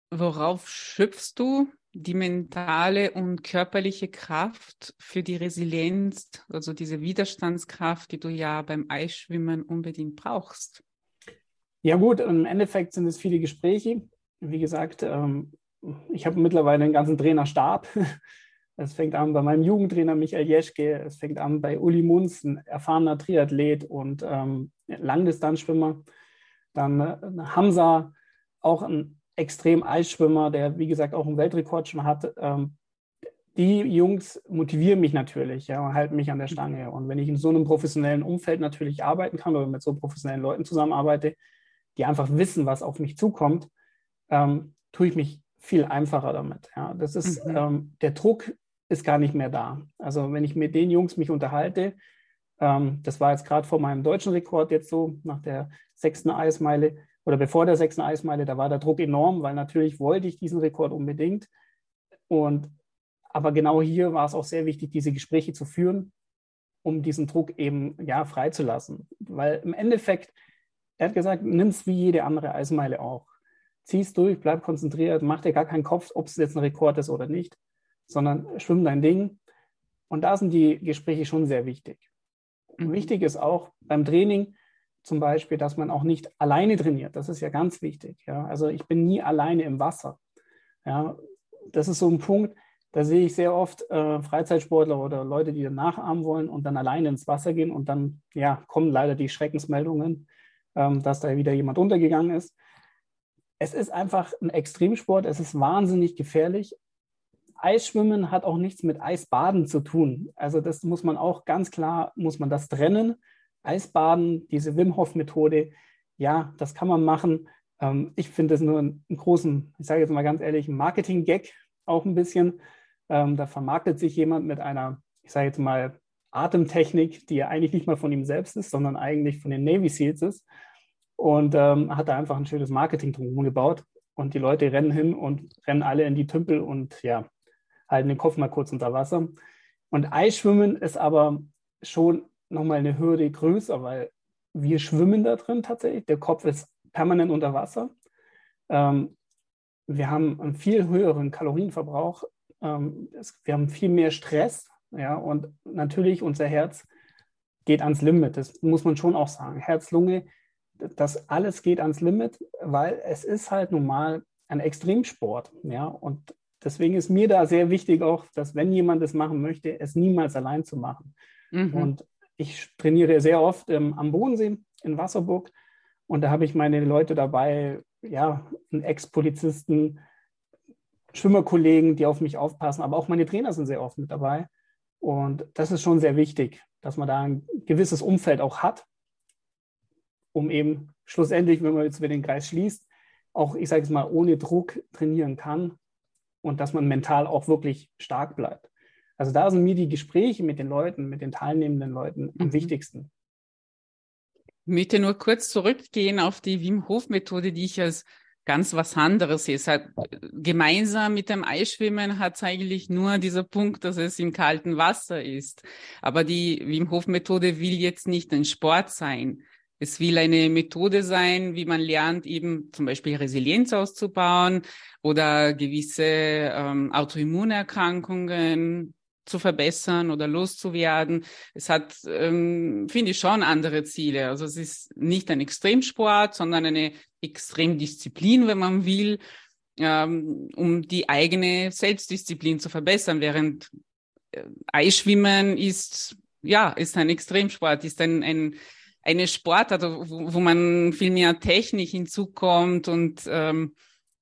worauf 0.10 0.70
schöpfst 0.70 1.34
du 1.36 1.70
die 1.92 2.13
mentale 2.13 3.12
und 3.12 3.44
körperliche 3.44 4.08
Kraft 4.08 4.96
für 4.98 5.24
die 5.24 5.36
Resilienz, 5.36 6.32
also 6.48 6.74
diese 6.74 7.01
Widerstandskraft, 7.01 8.12
die 8.12 8.20
du 8.20 8.30
ja 8.30 8.62
beim 8.62 8.86
Eisschwimmen 8.88 9.62
unbedingt 9.62 10.15
brauchst? 10.15 10.84
Ja 11.82 11.98
gut, 11.98 12.22
im 12.22 12.46
Endeffekt 12.46 12.94
sind 12.94 13.06
es 13.08 13.20
viele 13.20 13.39
Gespräche. 13.39 14.08
Wie 14.39 14.60
gesagt, 14.60 15.03
ähm, 15.03 15.51
ich 16.11 16.25
habe 16.25 16.39
mittlerweile 16.39 16.83
einen 16.83 16.93
ganzen 16.93 17.17
Trainerstab. 17.17 17.87
Es 18.75 18.93
fängt 18.93 19.13
an 19.13 19.33
bei 19.33 19.43
meinem 19.43 19.61
Jugendtrainer 19.61 20.15
Michael 20.15 20.47
Jeschke, 20.47 21.03
es 21.05 21.17
fängt 21.17 21.37
an 21.37 21.61
bei 21.61 21.77
Uli 21.77 22.01
Munz, 22.01 22.43
ein 22.43 22.57
erfahrener 22.65 23.19
Triathlet 23.19 23.83
und 23.83 24.25
ähm, 24.27 24.71
Langdistanzschwimmer. 24.87 26.01
Dann 26.73 26.99
äh, 26.99 27.17
Hamza, 27.55 28.13
auch 28.61 28.81
ein 28.81 29.19
extrem 29.35 29.83
Eisschwimmer, 29.83 30.49
der 30.49 30.79
wie 30.79 30.87
gesagt 30.87 31.13
auch 31.13 31.27
einen 31.27 31.37
Weltrekord 31.37 31.87
schon 31.87 32.03
hat. 32.03 32.33
Ähm, 32.37 32.77
die 33.55 33.81
Jungs 33.81 34.41
motivieren 34.49 34.99
mich 34.99 35.13
natürlich 35.13 35.67
ja, 35.67 35.85
und 35.85 35.93
halten 35.93 36.15
mich 36.15 36.31
an 36.31 36.39
der 36.39 36.47
Stange. 36.47 36.89
Und 36.89 37.07
wenn 37.07 37.19
ich 37.19 37.29
in 37.29 37.37
so 37.37 37.49
einem 37.49 37.65
professionellen 37.65 38.23
Umfeld 38.23 38.59
natürlich 38.59 39.03
arbeiten 39.03 39.37
kann 39.37 39.55
oder 39.55 39.67
mit 39.67 39.83
so 39.83 39.93
professionellen 39.93 40.41
Leuten 40.41 40.65
zusammenarbeite, 40.65 41.35
die 41.97 42.05
einfach 42.05 42.29
wissen, 42.31 42.65
was 42.65 42.81
auf 42.81 42.97
mich 42.97 43.17
zukommt, 43.17 43.69
ähm, 44.29 44.73
tue 44.91 45.07
ich 45.07 45.15
mich 45.15 45.42
viel 45.63 45.86
einfacher 45.86 46.34
damit. 46.34 46.70
Ja. 46.75 46.93
Das 46.93 47.15
ist, 47.15 47.43
mhm. 47.46 47.58
ähm, 47.58 47.96
der 48.01 48.12
Druck 48.12 48.53
ist 48.89 49.03
gar 49.03 49.17
nicht 49.17 49.34
mehr 49.34 49.50
da. 49.50 49.82
Also 49.98 50.32
wenn 50.32 50.43
ich 50.43 50.55
mit 50.55 50.75
den 50.75 50.91
Jungs 50.91 51.17
mich 51.17 51.32
unterhalte, 51.32 51.96
Ähm, 52.60 53.00
das 53.01 53.20
war 53.20 53.32
jetzt 53.32 53.46
gerade 53.46 53.67
vor 53.67 53.79
meinem 53.79 54.03
deutschen 54.03 54.32
Rekord 54.32 54.72
jetzt 54.72 54.88
so, 54.88 55.17
nach 55.24 55.41
der 55.41 55.70
sechsten 55.96 56.29
Eismeile 56.29 56.96
oder 57.25 57.36
bevor 57.38 57.65
der 57.65 57.75
sechsten 57.75 58.01
Eismeile, 58.01 58.46
da 58.46 58.55
war 58.58 58.70
der 58.70 58.77
Druck 58.77 59.00
enorm, 59.00 59.41
weil 59.41 59.55
natürlich 59.55 60.00
wollte 60.00 60.27
ich 60.27 60.38
diesen 60.38 60.60
Rekord 60.60 60.91
unbedingt. 60.91 61.50
Und 62.29 62.70
aber 63.34 63.51
genau 63.51 63.82
hier 63.82 64.13
war 64.13 64.25
es 64.25 64.36
auch 64.36 64.43
sehr 64.46 64.65
wichtig, 64.65 64.91
diese 64.91 65.12
Gespräche 65.12 65.53
zu 65.53 65.65
führen, 65.65 66.12
um 66.84 67.01
diesen 67.01 67.25
Druck 67.25 67.58
eben 67.58 67.98
ja 68.05 68.24
freizulassen. 68.24 69.08
Weil 69.20 69.62
im 69.63 69.74
Endeffekt, 69.74 70.32
er 71.00 71.08
hat 71.08 71.15
gesagt, 71.15 71.43
nimm 71.43 71.70
es 71.70 71.88
wie 71.88 72.05
jede 72.05 72.24
andere 72.24 72.53
Eismeile 72.53 73.00
auch. 73.00 73.25
Zieh 73.83 73.99
es 73.99 74.13
durch, 74.13 74.39
bleib 74.39 74.63
konzentriert, 74.63 75.21
mach 75.21 75.41
dir 75.41 75.53
gar 75.53 75.65
keinen 75.65 75.83
Kopf, 75.83 76.11
ob 76.15 76.27
es 76.27 76.37
jetzt 76.37 76.55
ein 76.55 76.59
Rekord 76.59 76.97
ist 76.97 77.09
oder 77.09 77.27
nicht, 77.27 77.57
sondern 78.05 78.59
schwimm 78.59 78.83
dein 78.83 79.01
Ding. 79.01 79.39
Und 80.07 80.21
da 80.21 80.37
sind 80.37 80.51
die 80.51 80.79
Gespräche 80.79 81.25
schon 81.25 81.45
sehr 81.45 81.65
wichtig. 81.65 82.09
Mhm. 82.77 82.91
Wichtig 82.93 83.21
ist 83.21 83.37
auch 83.37 83.71
beim 83.81 84.05
Training 84.05 84.55
zum 85.01 85.19
Beispiel, 85.19 85.57
dass 85.57 85.75
man 85.75 85.89
auch 85.89 86.03
nicht 86.03 86.31
alleine 86.39 86.77
trainiert. 86.77 87.15
Das 87.15 87.29
ist 87.29 87.41
ja 87.41 87.49
ganz 87.49 87.81
wichtig. 87.81 88.17
Ja? 88.25 88.45
Also 88.45 88.67
ich 88.69 88.85
bin 88.85 89.05
nie 89.05 89.21
alleine 89.21 89.63
im 89.63 89.79
Wasser. 89.79 90.19
Ja? 90.85 91.17
Das 91.71 91.87
ist 91.87 91.99
so 91.99 92.09
ein 92.09 92.19
Punkt, 92.19 92.55
da 92.93 93.03
sehe 93.03 93.25
ich 93.25 93.35
sehr 93.35 93.53
oft 93.53 93.89
äh, 93.89 94.21
Freizeitsportler 94.21 94.99
oder 94.99 95.23
Leute, 95.25 95.51
die 95.51 95.63
dann 95.63 95.75
nachahmen 95.75 96.23
wollen 96.23 96.47
und 96.47 96.63
dann 96.63 96.77
alleine 96.77 97.09
ins 97.09 97.27
Wasser 97.27 97.53
gehen 97.53 97.71
und 97.71 97.89
dann 97.89 98.21
ja, 98.33 98.63
kommen 98.67 98.91
leider 98.91 99.15
die 99.15 99.29
Schreckensmeldungen, 99.29 100.27
ähm, 100.75 101.01
dass 101.01 101.19
da 101.19 101.35
wieder 101.35 101.53
jemand 101.53 101.79
untergegangen 101.79 102.35
ist. 102.35 102.55
Es 103.63 103.74
ist 103.74 103.93
einfach 103.93 104.34
ein 104.41 104.50
Extremsport, 104.50 105.25
es 105.25 105.39
ist 105.39 105.58
wahnsinnig 105.58 106.17
gefährlich. 106.17 106.75
Eisschwimmen 107.55 108.29
hat 108.29 108.43
auch 108.43 108.58
nichts 108.58 108.84
mit 108.84 109.00
Eisbaden 109.00 109.67
zu 109.67 109.79
tun. 109.79 110.34
Also 110.36 110.60
das 110.60 110.84
muss 110.84 111.03
man 111.03 111.15
auch 111.15 111.46
ganz 111.46 111.72
klar, 111.72 112.12
muss 112.17 112.39
man 112.39 112.50
das 112.50 112.67
trennen. 112.67 113.15
Eisbaden, 113.63 114.50
diese 114.50 114.75
Wim 114.75 114.98
Hof 114.98 115.15
Methode, 115.15 115.72
ja, 116.17 116.53
das 116.58 116.75
kann 116.75 116.89
man 116.89 117.05
machen. 117.05 117.48
Ähm, 117.79 118.12
ich 118.17 118.29
finde 118.29 118.55
es 118.55 118.60
nur 118.60 118.79
einen 118.79 119.05
großen, 119.15 119.74
ich 119.79 119.86
sage 119.88 120.01
jetzt 120.01 120.10
mal 120.10 120.24
ganz 120.24 120.41
ehrlich, 120.41 120.67
Marketing-Gag 120.67 121.53
auch 121.86 122.03
ein 122.03 122.15
bisschen. 122.15 122.60
Ähm, 123.08 123.38
da 123.38 123.48
vermarktet 123.48 123.98
sich 123.98 124.13
jemand 124.17 124.46
mit 124.46 124.60
einer, 124.60 125.01
ich 125.22 125.32
sage 125.32 125.46
jetzt 125.48 125.60
mal, 125.60 125.98
Atemtechnik, 126.32 127.27
die 127.27 127.36
ja 127.36 127.48
eigentlich 127.48 127.72
nicht 127.72 127.88
mal 127.88 127.96
von 127.96 128.12
ihm 128.12 128.25
selbst 128.25 128.58
ist, 128.58 128.72
sondern 128.72 128.98
eigentlich 128.98 129.39
von 129.39 129.51
den 129.51 129.63
Navy 129.63 129.88
SEALs 129.88 130.22
ist. 130.22 130.46
Und 131.24 131.56
ähm, 131.56 131.96
hat 131.96 132.10
da 132.10 132.18
einfach 132.18 132.36
ein 132.36 132.46
schönes 132.46 132.70
Marketing 132.70 133.13
drumherum 133.13 133.46
gebaut. 133.46 133.86
Und 134.13 134.34
die 134.34 134.39
Leute 134.39 134.74
rennen 134.74 134.92
hin 134.92 135.13
und 135.13 135.56
rennen 135.65 135.82
alle 135.82 136.03
in 136.03 136.15
die 136.15 136.27
Tümpel 136.27 136.60
und 136.60 137.01
ja, 137.01 137.25
halten 137.88 138.10
den 138.10 138.18
Kopf 138.18 138.36
mal 138.36 138.50
kurz 138.50 138.74
unter 138.74 138.92
Wasser. 138.92 139.30
Und 139.89 140.12
Eisschwimmen 140.12 140.75
ist 140.75 140.98
aber 140.98 141.42
schon 141.82 142.25
nochmal 142.50 142.80
eine 142.80 143.00
Hürde 143.00 143.32
größer, 143.32 143.82
weil 143.82 144.12
wir 144.51 144.80
schwimmen 144.80 145.24
da 145.24 145.38
drin 145.38 145.63
tatsächlich. 145.63 146.06
Der 146.08 146.18
Kopf 146.18 146.44
ist 146.44 146.68
permanent 146.92 147.32
unter 147.32 147.53
Wasser. 147.53 147.89
Ähm, 148.68 149.15
wir 149.88 150.12
haben 150.12 150.42
einen 150.42 150.56
viel 150.56 150.89
höheren 150.89 151.32
Kalorienverbrauch. 151.32 152.25
Ähm, 152.60 153.08
es, 153.18 153.39
wir 153.46 153.53
haben 153.53 153.70
viel 153.70 153.88
mehr 153.88 154.12
Stress. 154.12 154.68
Ja, 154.92 155.15
und 155.15 155.48
natürlich 155.63 156.22
unser 156.22 156.48
Herz 156.48 156.86
geht 157.63 157.82
ans 157.82 158.01
Limit. 158.01 158.36
Das 158.36 158.62
muss 158.62 158.84
man 158.84 158.98
schon 158.98 159.15
auch 159.15 159.30
sagen. 159.30 159.62
Herz, 159.62 159.92
Lunge, 159.92 160.25
das 160.95 161.29
alles 161.29 161.61
geht 161.61 161.79
ans 161.79 162.01
Limit, 162.01 162.39
weil 162.61 163.01
es 163.05 163.23
ist 163.23 163.51
halt 163.51 163.71
normal 163.71 164.23
ein 164.47 164.59
Extremsport. 164.59 165.51
Ja, 165.63 165.85
und 165.85 166.35
deswegen 166.63 166.95
ist 166.95 167.09
mir 167.09 167.27
da 167.27 167.45
sehr 167.45 167.69
wichtig 167.69 168.01
auch, 168.01 168.25
dass 168.35 168.55
wenn 168.55 168.71
jemand 168.71 169.01
das 169.01 169.13
machen 169.13 169.41
möchte, 169.41 169.79
es 169.79 169.95
niemals 169.95 170.35
allein 170.35 170.63
zu 170.63 170.77
machen. 170.77 171.15
Mhm. 171.51 171.73
Und 171.73 172.05
ich 172.37 172.69
trainiere 172.77 173.21
sehr 173.21 173.41
oft 173.41 173.69
ähm, 173.69 173.93
am 173.93 174.11
Bodensee 174.11 174.57
in 174.83 174.97
Wasserburg 174.97 175.51
und 176.07 176.21
da 176.21 176.29
habe 176.29 176.45
ich 176.45 176.55
meine 176.55 176.83
Leute 176.83 177.15
dabei, 177.15 177.81
ja, 178.01 178.45
Ex-Polizisten, 178.71 179.99
Schwimmerkollegen, 181.13 181.95
die 181.95 182.05
auf 182.05 182.21
mich 182.21 182.37
aufpassen, 182.37 182.81
aber 182.81 182.97
auch 182.97 183.07
meine 183.07 183.25
Trainer 183.25 183.53
sind 183.53 183.67
sehr 183.67 183.81
oft 183.81 183.97
mit 183.97 184.11
dabei. 184.11 184.47
Und 184.99 185.45
das 185.53 185.71
ist 185.71 185.81
schon 185.81 185.99
sehr 185.99 186.15
wichtig, 186.15 186.63
dass 186.81 186.97
man 186.97 187.07
da 187.07 187.21
ein 187.21 187.47
gewisses 187.65 188.01
Umfeld 188.01 188.41
auch 188.41 188.59
hat, 188.59 188.85
um 190.33 190.49
eben 190.49 190.93
schlussendlich, 191.05 191.63
wenn 191.63 191.73
man 191.73 191.83
jetzt 191.83 191.99
wieder 191.99 192.09
den 192.09 192.21
Kreis 192.21 192.47
schließt, 192.47 192.85
auch, 193.33 193.55
ich 193.55 193.69
sage 193.69 193.83
es 193.83 193.89
mal, 193.89 194.09
ohne 194.11 194.37
Druck 194.37 194.81
trainieren 194.91 195.37
kann 195.37 195.77
und 196.41 196.59
dass 196.59 196.74
man 196.74 196.87
mental 196.87 197.25
auch 197.25 197.48
wirklich 197.48 197.89
stark 197.98 198.35
bleibt. 198.35 198.69
Also 199.17 199.31
da 199.31 199.50
sind 199.50 199.63
mir 199.63 199.75
die 199.75 199.89
Gespräche 199.89 200.43
mit 200.43 200.59
den 200.59 200.67
Leuten, 200.67 201.07
mit 201.07 201.22
den 201.22 201.31
teilnehmenden 201.31 201.91
Leuten 201.91 202.33
am 202.39 202.48
mhm. 202.48 202.53
wichtigsten. 202.53 203.11
Ich 204.65 204.74
möchte 204.74 205.00
nur 205.00 205.13
kurz 205.15 205.50
zurückgehen 205.50 206.19
auf 206.19 206.41
die 206.41 206.61
Wim 206.61 206.87
Hof 206.87 207.09
Methode, 207.09 207.51
die 207.51 207.65
ich 207.65 207.81
als 207.81 208.05
ganz 208.46 208.74
was 208.74 208.98
anderes 208.98 209.46
sehe. 209.46 209.55
Es 209.55 209.67
hat, 209.67 209.87
gemeinsam 210.33 211.13
mit 211.13 211.29
dem 211.29 211.43
Eisschwimmen 211.43 212.19
hat 212.19 212.35
es 212.35 212.43
eigentlich 212.43 212.89
nur 212.89 213.17
dieser 213.17 213.43
Punkt, 213.43 213.83
dass 213.83 213.98
es 213.98 214.19
im 214.19 214.33
kalten 214.33 214.77
Wasser 214.77 215.24
ist. 215.24 215.63
Aber 216.01 216.24
die 216.24 216.61
Wim 216.65 216.91
Hof 216.91 217.07
Methode 217.07 217.59
will 217.59 217.74
jetzt 217.74 218.07
nicht 218.07 218.33
ein 218.33 218.46
Sport 218.46 218.89
sein. 218.89 219.43
Es 219.83 220.00
will 220.00 220.17
eine 220.17 220.50
Methode 220.50 221.03
sein, 221.03 221.55
wie 221.55 221.65
man 221.65 221.81
lernt, 221.81 222.25
eben 222.25 222.69
zum 222.72 222.85
Beispiel 222.85 223.17
Resilienz 223.17 223.74
auszubauen 223.74 224.61
oder 225.01 225.53
gewisse 225.53 226.05
ähm, 226.05 226.93
Autoimmunerkrankungen 226.93 228.93
zu 229.25 229.39
verbessern 229.39 230.09
oder 230.09 230.25
loszuwerden. 230.25 231.25
Es 231.53 231.67
hat, 231.67 231.98
ähm, 232.07 232.87
finde 232.89 233.11
ich, 233.11 233.19
schon 233.19 233.43
andere 233.43 233.83
Ziele. 233.83 234.29
Also 234.29 234.46
es 234.46 234.55
ist 234.55 234.96
nicht 234.96 235.29
ein 235.29 235.41
Extremsport, 235.41 236.33
sondern 236.33 236.65
eine 236.65 236.93
Extremdisziplin, 237.19 238.48
wenn 238.48 238.59
man 238.59 238.85
will, 238.85 239.19
ähm, 239.77 240.50
um 240.55 240.83
die 240.83 241.09
eigene 241.09 241.74
Selbstdisziplin 241.74 242.61
zu 242.61 242.69
verbessern, 242.69 243.19
während 243.19 243.69
äh, 244.31 244.43
Eisschwimmen 244.67 245.57
ist, 245.57 246.15
ja, 246.41 246.69
ist 246.69 246.96
ein 246.96 247.09
Extremsport, 247.09 247.83
ist 247.83 248.00
ein, 248.00 248.24
ein 248.24 248.55
eine 249.03 249.27
Sportart, 249.27 249.83
wo, 249.83 250.33
wo 250.33 250.39
man 250.39 250.94
viel 250.94 251.11
mehr 251.11 251.39
Technik 251.39 251.89
hinzukommt 251.89 252.87
und 252.87 253.24
ähm, 253.27 253.74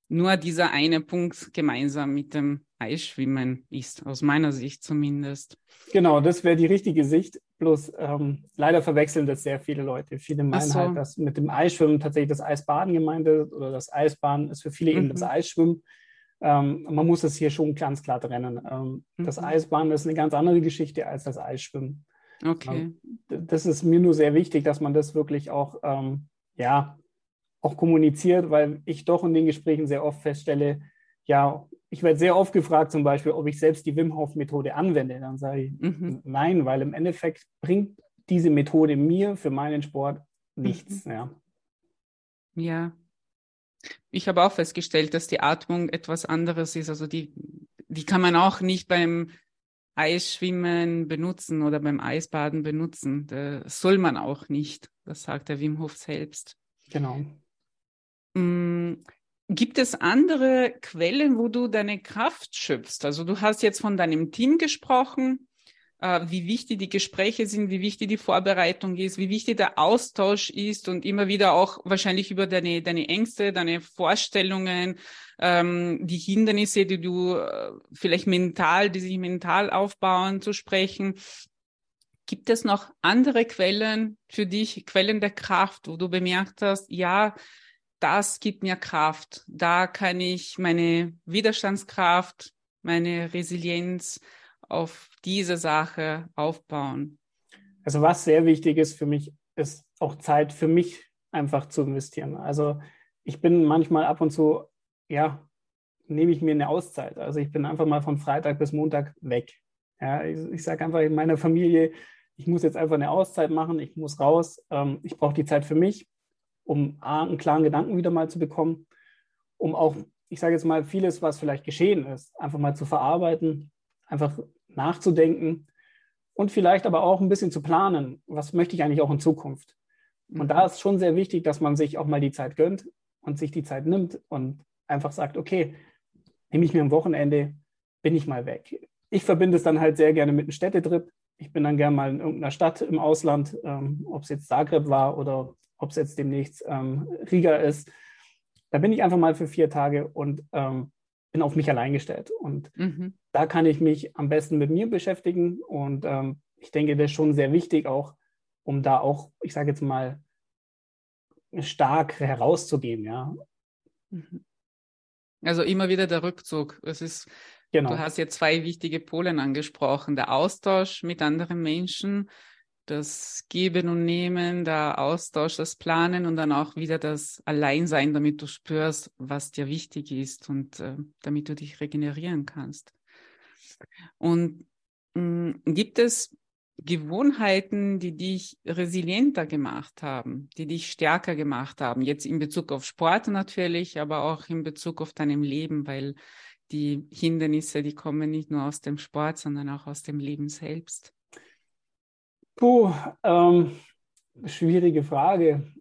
nur 0.08 0.36
dieser 0.36 0.70
eine 0.72 1.00
Punkt 1.00 1.54
gemeinsam 1.54 2.12
mit 2.12 2.34
dem 2.34 2.66
Eisschwimmen 2.78 3.64
ist, 3.70 4.04
aus 4.04 4.22
meiner 4.22 4.52
Sicht 4.52 4.82
zumindest. 4.82 5.56
Genau, 5.92 6.20
das 6.20 6.44
wäre 6.44 6.56
die 6.56 6.66
richtige 6.66 7.04
Sicht. 7.04 7.40
Bloß 7.58 7.92
ähm, 7.96 8.44
leider 8.56 8.82
verwechseln 8.82 9.24
das 9.24 9.44
sehr 9.44 9.60
viele 9.60 9.84
Leute. 9.84 10.18
Viele 10.18 10.42
meinen 10.42 10.62
so. 10.62 10.74
halt, 10.74 10.96
dass 10.96 11.16
mit 11.16 11.36
dem 11.36 11.48
Eisschwimmen 11.48 12.00
tatsächlich 12.00 12.28
das 12.28 12.40
Eisbaden 12.40 12.92
gemeint 12.92 13.26
ist 13.28 13.52
oder 13.52 13.70
das 13.70 13.90
Eisbaden 13.92 14.50
ist 14.50 14.62
für 14.62 14.72
viele 14.72 14.92
mhm. 14.92 14.98
eben 14.98 15.08
das 15.10 15.20
mhm. 15.20 15.28
Eisschwimmen. 15.28 15.82
Ähm, 16.40 16.86
man 16.90 17.06
muss 17.06 17.22
es 17.22 17.36
hier 17.36 17.50
schon 17.50 17.76
ganz 17.76 18.02
klar 18.02 18.20
trennen. 18.20 18.60
Ähm, 18.68 19.04
mhm. 19.16 19.24
Das 19.24 19.38
Eisbaden 19.38 19.92
ist 19.92 20.06
eine 20.06 20.14
ganz 20.14 20.34
andere 20.34 20.60
Geschichte 20.60 21.06
als 21.06 21.22
das 21.22 21.38
Eisschwimmen. 21.38 22.04
Okay. 22.44 22.94
Ähm, 23.28 23.46
das 23.46 23.66
ist 23.66 23.82
mir 23.82 24.00
nur 24.00 24.14
sehr 24.14 24.34
wichtig, 24.34 24.64
dass 24.64 24.80
man 24.80 24.94
das 24.94 25.14
wirklich 25.14 25.50
auch, 25.50 25.76
ähm, 25.82 26.26
ja, 26.56 26.98
auch 27.60 27.76
kommuniziert, 27.76 28.50
weil 28.50 28.82
ich 28.84 29.04
doch 29.04 29.22
in 29.24 29.34
den 29.34 29.46
Gesprächen 29.46 29.86
sehr 29.86 30.04
oft 30.04 30.20
feststelle, 30.22 30.80
ja, 31.24 31.68
ich 31.90 32.02
werde 32.02 32.18
sehr 32.18 32.36
oft 32.36 32.52
gefragt, 32.52 32.90
zum 32.90 33.04
Beispiel, 33.04 33.32
ob 33.32 33.46
ich 33.46 33.58
selbst 33.58 33.84
die 33.86 33.94
Wim 33.94 34.16
Hof 34.16 34.34
Methode 34.34 34.74
anwende. 34.74 35.20
Dann 35.20 35.36
sage 35.36 35.64
ich 35.64 35.72
mhm. 35.78 36.20
nein, 36.24 36.64
weil 36.64 36.80
im 36.80 36.94
Endeffekt 36.94 37.46
bringt 37.60 38.00
diese 38.30 38.50
Methode 38.50 38.96
mir 38.96 39.36
für 39.36 39.50
meinen 39.50 39.82
Sport 39.82 40.22
nichts. 40.56 41.04
Mhm. 41.04 41.12
Ja. 41.12 41.30
ja. 42.54 42.92
Ich 44.10 44.26
habe 44.26 44.42
auch 44.42 44.52
festgestellt, 44.52 45.12
dass 45.12 45.26
die 45.26 45.40
Atmung 45.40 45.90
etwas 45.90 46.24
anderes 46.24 46.76
ist. 46.76 46.88
Also 46.88 47.06
die, 47.06 47.34
die 47.88 48.06
kann 48.06 48.22
man 48.22 48.36
auch 48.36 48.62
nicht 48.62 48.88
beim 48.88 49.30
Eisschwimmen 49.94 51.08
benutzen 51.08 51.62
oder 51.62 51.80
beim 51.80 52.00
Eisbaden 52.00 52.62
benutzen. 52.62 53.26
Das 53.26 53.80
soll 53.80 53.98
man 53.98 54.16
auch 54.16 54.48
nicht. 54.48 54.90
Das 55.04 55.22
sagt 55.22 55.48
der 55.48 55.60
Wim 55.60 55.78
Hof 55.78 55.96
selbst. 55.96 56.56
Genau. 56.90 57.24
Mm, 58.34 58.94
Gibt 59.48 59.78
es 59.78 59.94
andere 59.94 60.74
Quellen, 60.80 61.36
wo 61.36 61.48
du 61.48 61.68
deine 61.68 62.00
Kraft 62.00 62.56
schöpfst? 62.56 63.04
Also 63.04 63.24
du 63.24 63.40
hast 63.40 63.62
jetzt 63.62 63.80
von 63.80 63.96
deinem 63.96 64.30
Team 64.30 64.56
gesprochen, 64.56 65.48
wie 66.02 66.48
wichtig 66.48 66.80
die 66.80 66.88
Gespräche 66.88 67.46
sind, 67.46 67.70
wie 67.70 67.80
wichtig 67.80 68.08
die 68.08 68.16
Vorbereitung 68.16 68.96
ist, 68.96 69.18
wie 69.18 69.28
wichtig 69.28 69.56
der 69.56 69.78
Austausch 69.78 70.50
ist 70.50 70.88
und 70.88 71.04
immer 71.04 71.28
wieder 71.28 71.52
auch 71.52 71.78
wahrscheinlich 71.84 72.32
über 72.32 72.48
deine, 72.48 72.82
deine 72.82 73.08
Ängste, 73.08 73.52
deine 73.52 73.80
Vorstellungen, 73.80 74.98
ähm, 75.38 76.00
die 76.02 76.18
Hindernisse, 76.18 76.86
die 76.86 77.00
du 77.00 77.36
äh, 77.36 77.70
vielleicht 77.92 78.26
mental, 78.26 78.90
die 78.90 78.98
sich 78.98 79.16
mental 79.16 79.70
aufbauen, 79.70 80.42
zu 80.42 80.52
sprechen. 80.52 81.14
Gibt 82.26 82.50
es 82.50 82.64
noch 82.64 82.90
andere 83.00 83.44
Quellen 83.44 84.18
für 84.28 84.46
dich, 84.46 84.84
Quellen 84.86 85.20
der 85.20 85.30
Kraft, 85.30 85.86
wo 85.86 85.96
du 85.96 86.08
bemerkt 86.08 86.62
hast, 86.62 86.90
ja, 86.90 87.34
das 88.00 88.40
gibt 88.40 88.64
mir 88.64 88.74
Kraft. 88.74 89.44
Da 89.46 89.86
kann 89.86 90.20
ich 90.20 90.58
meine 90.58 91.16
Widerstandskraft, 91.26 92.52
meine 92.82 93.32
Resilienz 93.32 94.18
auf 94.72 95.10
diese 95.24 95.56
Sache 95.56 96.28
aufbauen. 96.34 97.18
Also 97.84 98.00
was 98.00 98.24
sehr 98.24 98.46
wichtig 98.46 98.78
ist 98.78 98.96
für 98.96 99.06
mich, 99.06 99.32
ist 99.54 99.84
auch 100.00 100.16
Zeit 100.16 100.52
für 100.52 100.68
mich 100.68 101.04
einfach 101.30 101.66
zu 101.66 101.82
investieren. 101.82 102.36
Also 102.36 102.80
ich 103.24 103.40
bin 103.40 103.64
manchmal 103.64 104.04
ab 104.04 104.20
und 104.20 104.30
zu, 104.30 104.64
ja, 105.08 105.46
nehme 106.06 106.32
ich 106.32 106.42
mir 106.42 106.52
eine 106.52 106.68
Auszeit. 106.68 107.18
Also 107.18 107.38
ich 107.38 107.52
bin 107.52 107.66
einfach 107.66 107.86
mal 107.86 108.02
von 108.02 108.18
Freitag 108.18 108.58
bis 108.58 108.72
Montag 108.72 109.14
weg. 109.20 109.52
Ja, 110.00 110.24
ich, 110.24 110.38
ich 110.52 110.62
sage 110.62 110.84
einfach 110.84 111.00
in 111.00 111.14
meiner 111.14 111.36
Familie, 111.36 111.92
ich 112.36 112.46
muss 112.46 112.62
jetzt 112.62 112.76
einfach 112.76 112.94
eine 112.94 113.10
Auszeit 113.10 113.50
machen, 113.50 113.78
ich 113.78 113.94
muss 113.96 114.18
raus, 114.18 114.64
ähm, 114.70 115.00
ich 115.02 115.16
brauche 115.16 115.34
die 115.34 115.44
Zeit 115.44 115.64
für 115.64 115.74
mich, 115.74 116.08
um 116.64 116.96
A, 117.00 117.22
einen 117.22 117.38
klaren 117.38 117.62
Gedanken 117.62 117.96
wieder 117.96 118.10
mal 118.10 118.28
zu 118.28 118.38
bekommen, 118.38 118.86
um 119.58 119.74
auch, 119.74 119.96
ich 120.28 120.40
sage 120.40 120.54
jetzt 120.54 120.64
mal, 120.64 120.82
vieles, 120.82 121.22
was 121.22 121.38
vielleicht 121.38 121.64
geschehen 121.64 122.06
ist, 122.06 122.34
einfach 122.40 122.58
mal 122.58 122.74
zu 122.74 122.86
verarbeiten, 122.86 123.70
einfach 124.06 124.38
nachzudenken 124.76 125.66
und 126.34 126.50
vielleicht 126.50 126.86
aber 126.86 127.02
auch 127.02 127.20
ein 127.20 127.28
bisschen 127.28 127.50
zu 127.50 127.62
planen, 127.62 128.22
was 128.26 128.52
möchte 128.52 128.74
ich 128.74 128.82
eigentlich 128.82 129.00
auch 129.00 129.10
in 129.10 129.20
Zukunft. 129.20 129.76
Und 130.28 130.48
da 130.48 130.64
ist 130.64 130.80
schon 130.80 130.98
sehr 130.98 131.14
wichtig, 131.14 131.44
dass 131.44 131.60
man 131.60 131.76
sich 131.76 131.98
auch 131.98 132.06
mal 132.06 132.20
die 132.20 132.32
Zeit 132.32 132.56
gönnt 132.56 132.88
und 133.20 133.38
sich 133.38 133.50
die 133.50 133.62
Zeit 133.62 133.86
nimmt 133.86 134.20
und 134.28 134.64
einfach 134.86 135.12
sagt, 135.12 135.36
okay, 135.36 135.74
nehme 136.50 136.64
ich 136.64 136.74
mir 136.74 136.82
am 136.82 136.90
Wochenende, 136.90 137.54
bin 138.02 138.14
ich 138.14 138.26
mal 138.26 138.46
weg. 138.46 138.88
Ich 139.10 139.24
verbinde 139.24 139.56
es 139.56 139.62
dann 139.62 139.80
halt 139.80 139.96
sehr 139.96 140.12
gerne 140.12 140.32
mit 140.32 140.44
einem 140.44 140.52
Städtetrip. 140.52 141.10
Ich 141.38 141.52
bin 141.52 141.64
dann 141.64 141.76
gerne 141.76 141.94
mal 141.94 142.10
in 142.10 142.20
irgendeiner 142.20 142.50
Stadt 142.50 142.80
im 142.82 142.98
Ausland, 142.98 143.56
ähm, 143.64 144.06
ob 144.08 144.22
es 144.22 144.28
jetzt 144.30 144.48
Zagreb 144.48 144.88
war 144.88 145.18
oder 145.18 145.54
ob 145.78 145.90
es 145.90 145.96
jetzt 145.96 146.18
demnächst 146.18 146.64
ähm, 146.66 147.08
Riga 147.30 147.56
ist. 147.56 147.90
Da 148.70 148.78
bin 148.78 148.92
ich 148.92 149.02
einfach 149.02 149.18
mal 149.18 149.34
für 149.34 149.46
vier 149.46 149.68
Tage 149.68 150.08
und 150.08 150.42
ähm, 150.52 150.92
bin 151.32 151.42
auf 151.42 151.56
mich 151.56 151.68
allein 151.68 151.92
gestellt. 151.92 152.30
Und 152.30 152.70
mhm. 152.76 153.14
da 153.32 153.46
kann 153.46 153.66
ich 153.66 153.80
mich 153.80 154.16
am 154.16 154.28
besten 154.28 154.58
mit 154.58 154.70
mir 154.70 154.88
beschäftigen. 154.88 155.60
Und 155.62 156.04
ähm, 156.04 156.40
ich 156.56 156.70
denke, 156.70 156.96
das 156.96 157.06
ist 157.06 157.12
schon 157.16 157.34
sehr 157.34 157.52
wichtig, 157.52 157.86
auch 157.86 158.14
um 158.64 158.82
da 158.82 158.98
auch, 159.00 159.30
ich 159.40 159.52
sage 159.52 159.70
jetzt 159.70 159.82
mal, 159.82 160.20
stark 161.58 162.20
herauszugehen, 162.20 163.04
ja. 163.04 163.34
Mhm. 164.10 164.44
Also 165.44 165.62
immer 165.62 165.88
wieder 165.88 166.06
der 166.06 166.22
Rückzug. 166.22 166.78
Es 166.84 167.02
ist, 167.02 167.28
genau. 167.72 167.90
du 167.90 167.98
hast 167.98 168.16
ja 168.16 168.28
zwei 168.28 168.62
wichtige 168.62 169.00
Polen 169.00 169.40
angesprochen. 169.40 170.14
Der 170.14 170.32
Austausch 170.32 171.02
mit 171.02 171.20
anderen 171.20 171.60
Menschen, 171.60 172.30
das 172.86 173.44
Geben 173.48 173.88
und 173.88 174.04
Nehmen, 174.04 174.64
der 174.64 174.98
Austausch, 174.98 175.56
das 175.56 175.76
Planen 175.76 176.26
und 176.26 176.36
dann 176.36 176.52
auch 176.52 176.76
wieder 176.76 176.98
das 176.98 177.42
Alleinsein, 177.44 178.12
damit 178.12 178.42
du 178.42 178.46
spürst, 178.46 179.10
was 179.18 179.52
dir 179.52 179.68
wichtig 179.68 180.10
ist 180.12 180.48
und 180.48 180.80
äh, 180.80 180.96
damit 181.22 181.48
du 181.48 181.54
dich 181.54 181.80
regenerieren 181.80 182.44
kannst. 182.44 182.92
Und 184.18 184.66
mh, 185.14 185.22
mm, 185.22 185.62
gibt 185.66 185.98
es 185.98 186.36
Gewohnheiten, 186.78 188.00
die 188.00 188.16
dich 188.16 188.58
resilienter 188.66 189.46
gemacht 189.46 190.02
haben, 190.02 190.48
die 190.56 190.66
dich 190.66 190.90
stärker 190.90 191.36
gemacht 191.36 191.80
haben. 191.80 192.02
Jetzt 192.02 192.26
in 192.26 192.38
Bezug 192.38 192.72
auf 192.72 192.84
Sport 192.84 193.28
natürlich, 193.28 194.00
aber 194.00 194.22
auch 194.24 194.48
in 194.48 194.64
Bezug 194.64 195.00
auf 195.00 195.12
deinem 195.12 195.42
Leben, 195.42 195.86
weil 195.86 196.14
die 196.72 197.06
Hindernisse, 197.12 197.82
die 197.82 197.94
kommen 197.94 198.30
nicht 198.30 198.50
nur 198.50 198.64
aus 198.64 198.80
dem 198.80 198.98
Sport, 198.98 199.38
sondern 199.38 199.68
auch 199.68 199.86
aus 199.86 200.02
dem 200.02 200.18
Leben 200.18 200.48
selbst. 200.48 201.14
Puh, 202.56 202.92
ähm, 203.22 203.72
schwierige 204.44 205.02
Frage. 205.02 205.72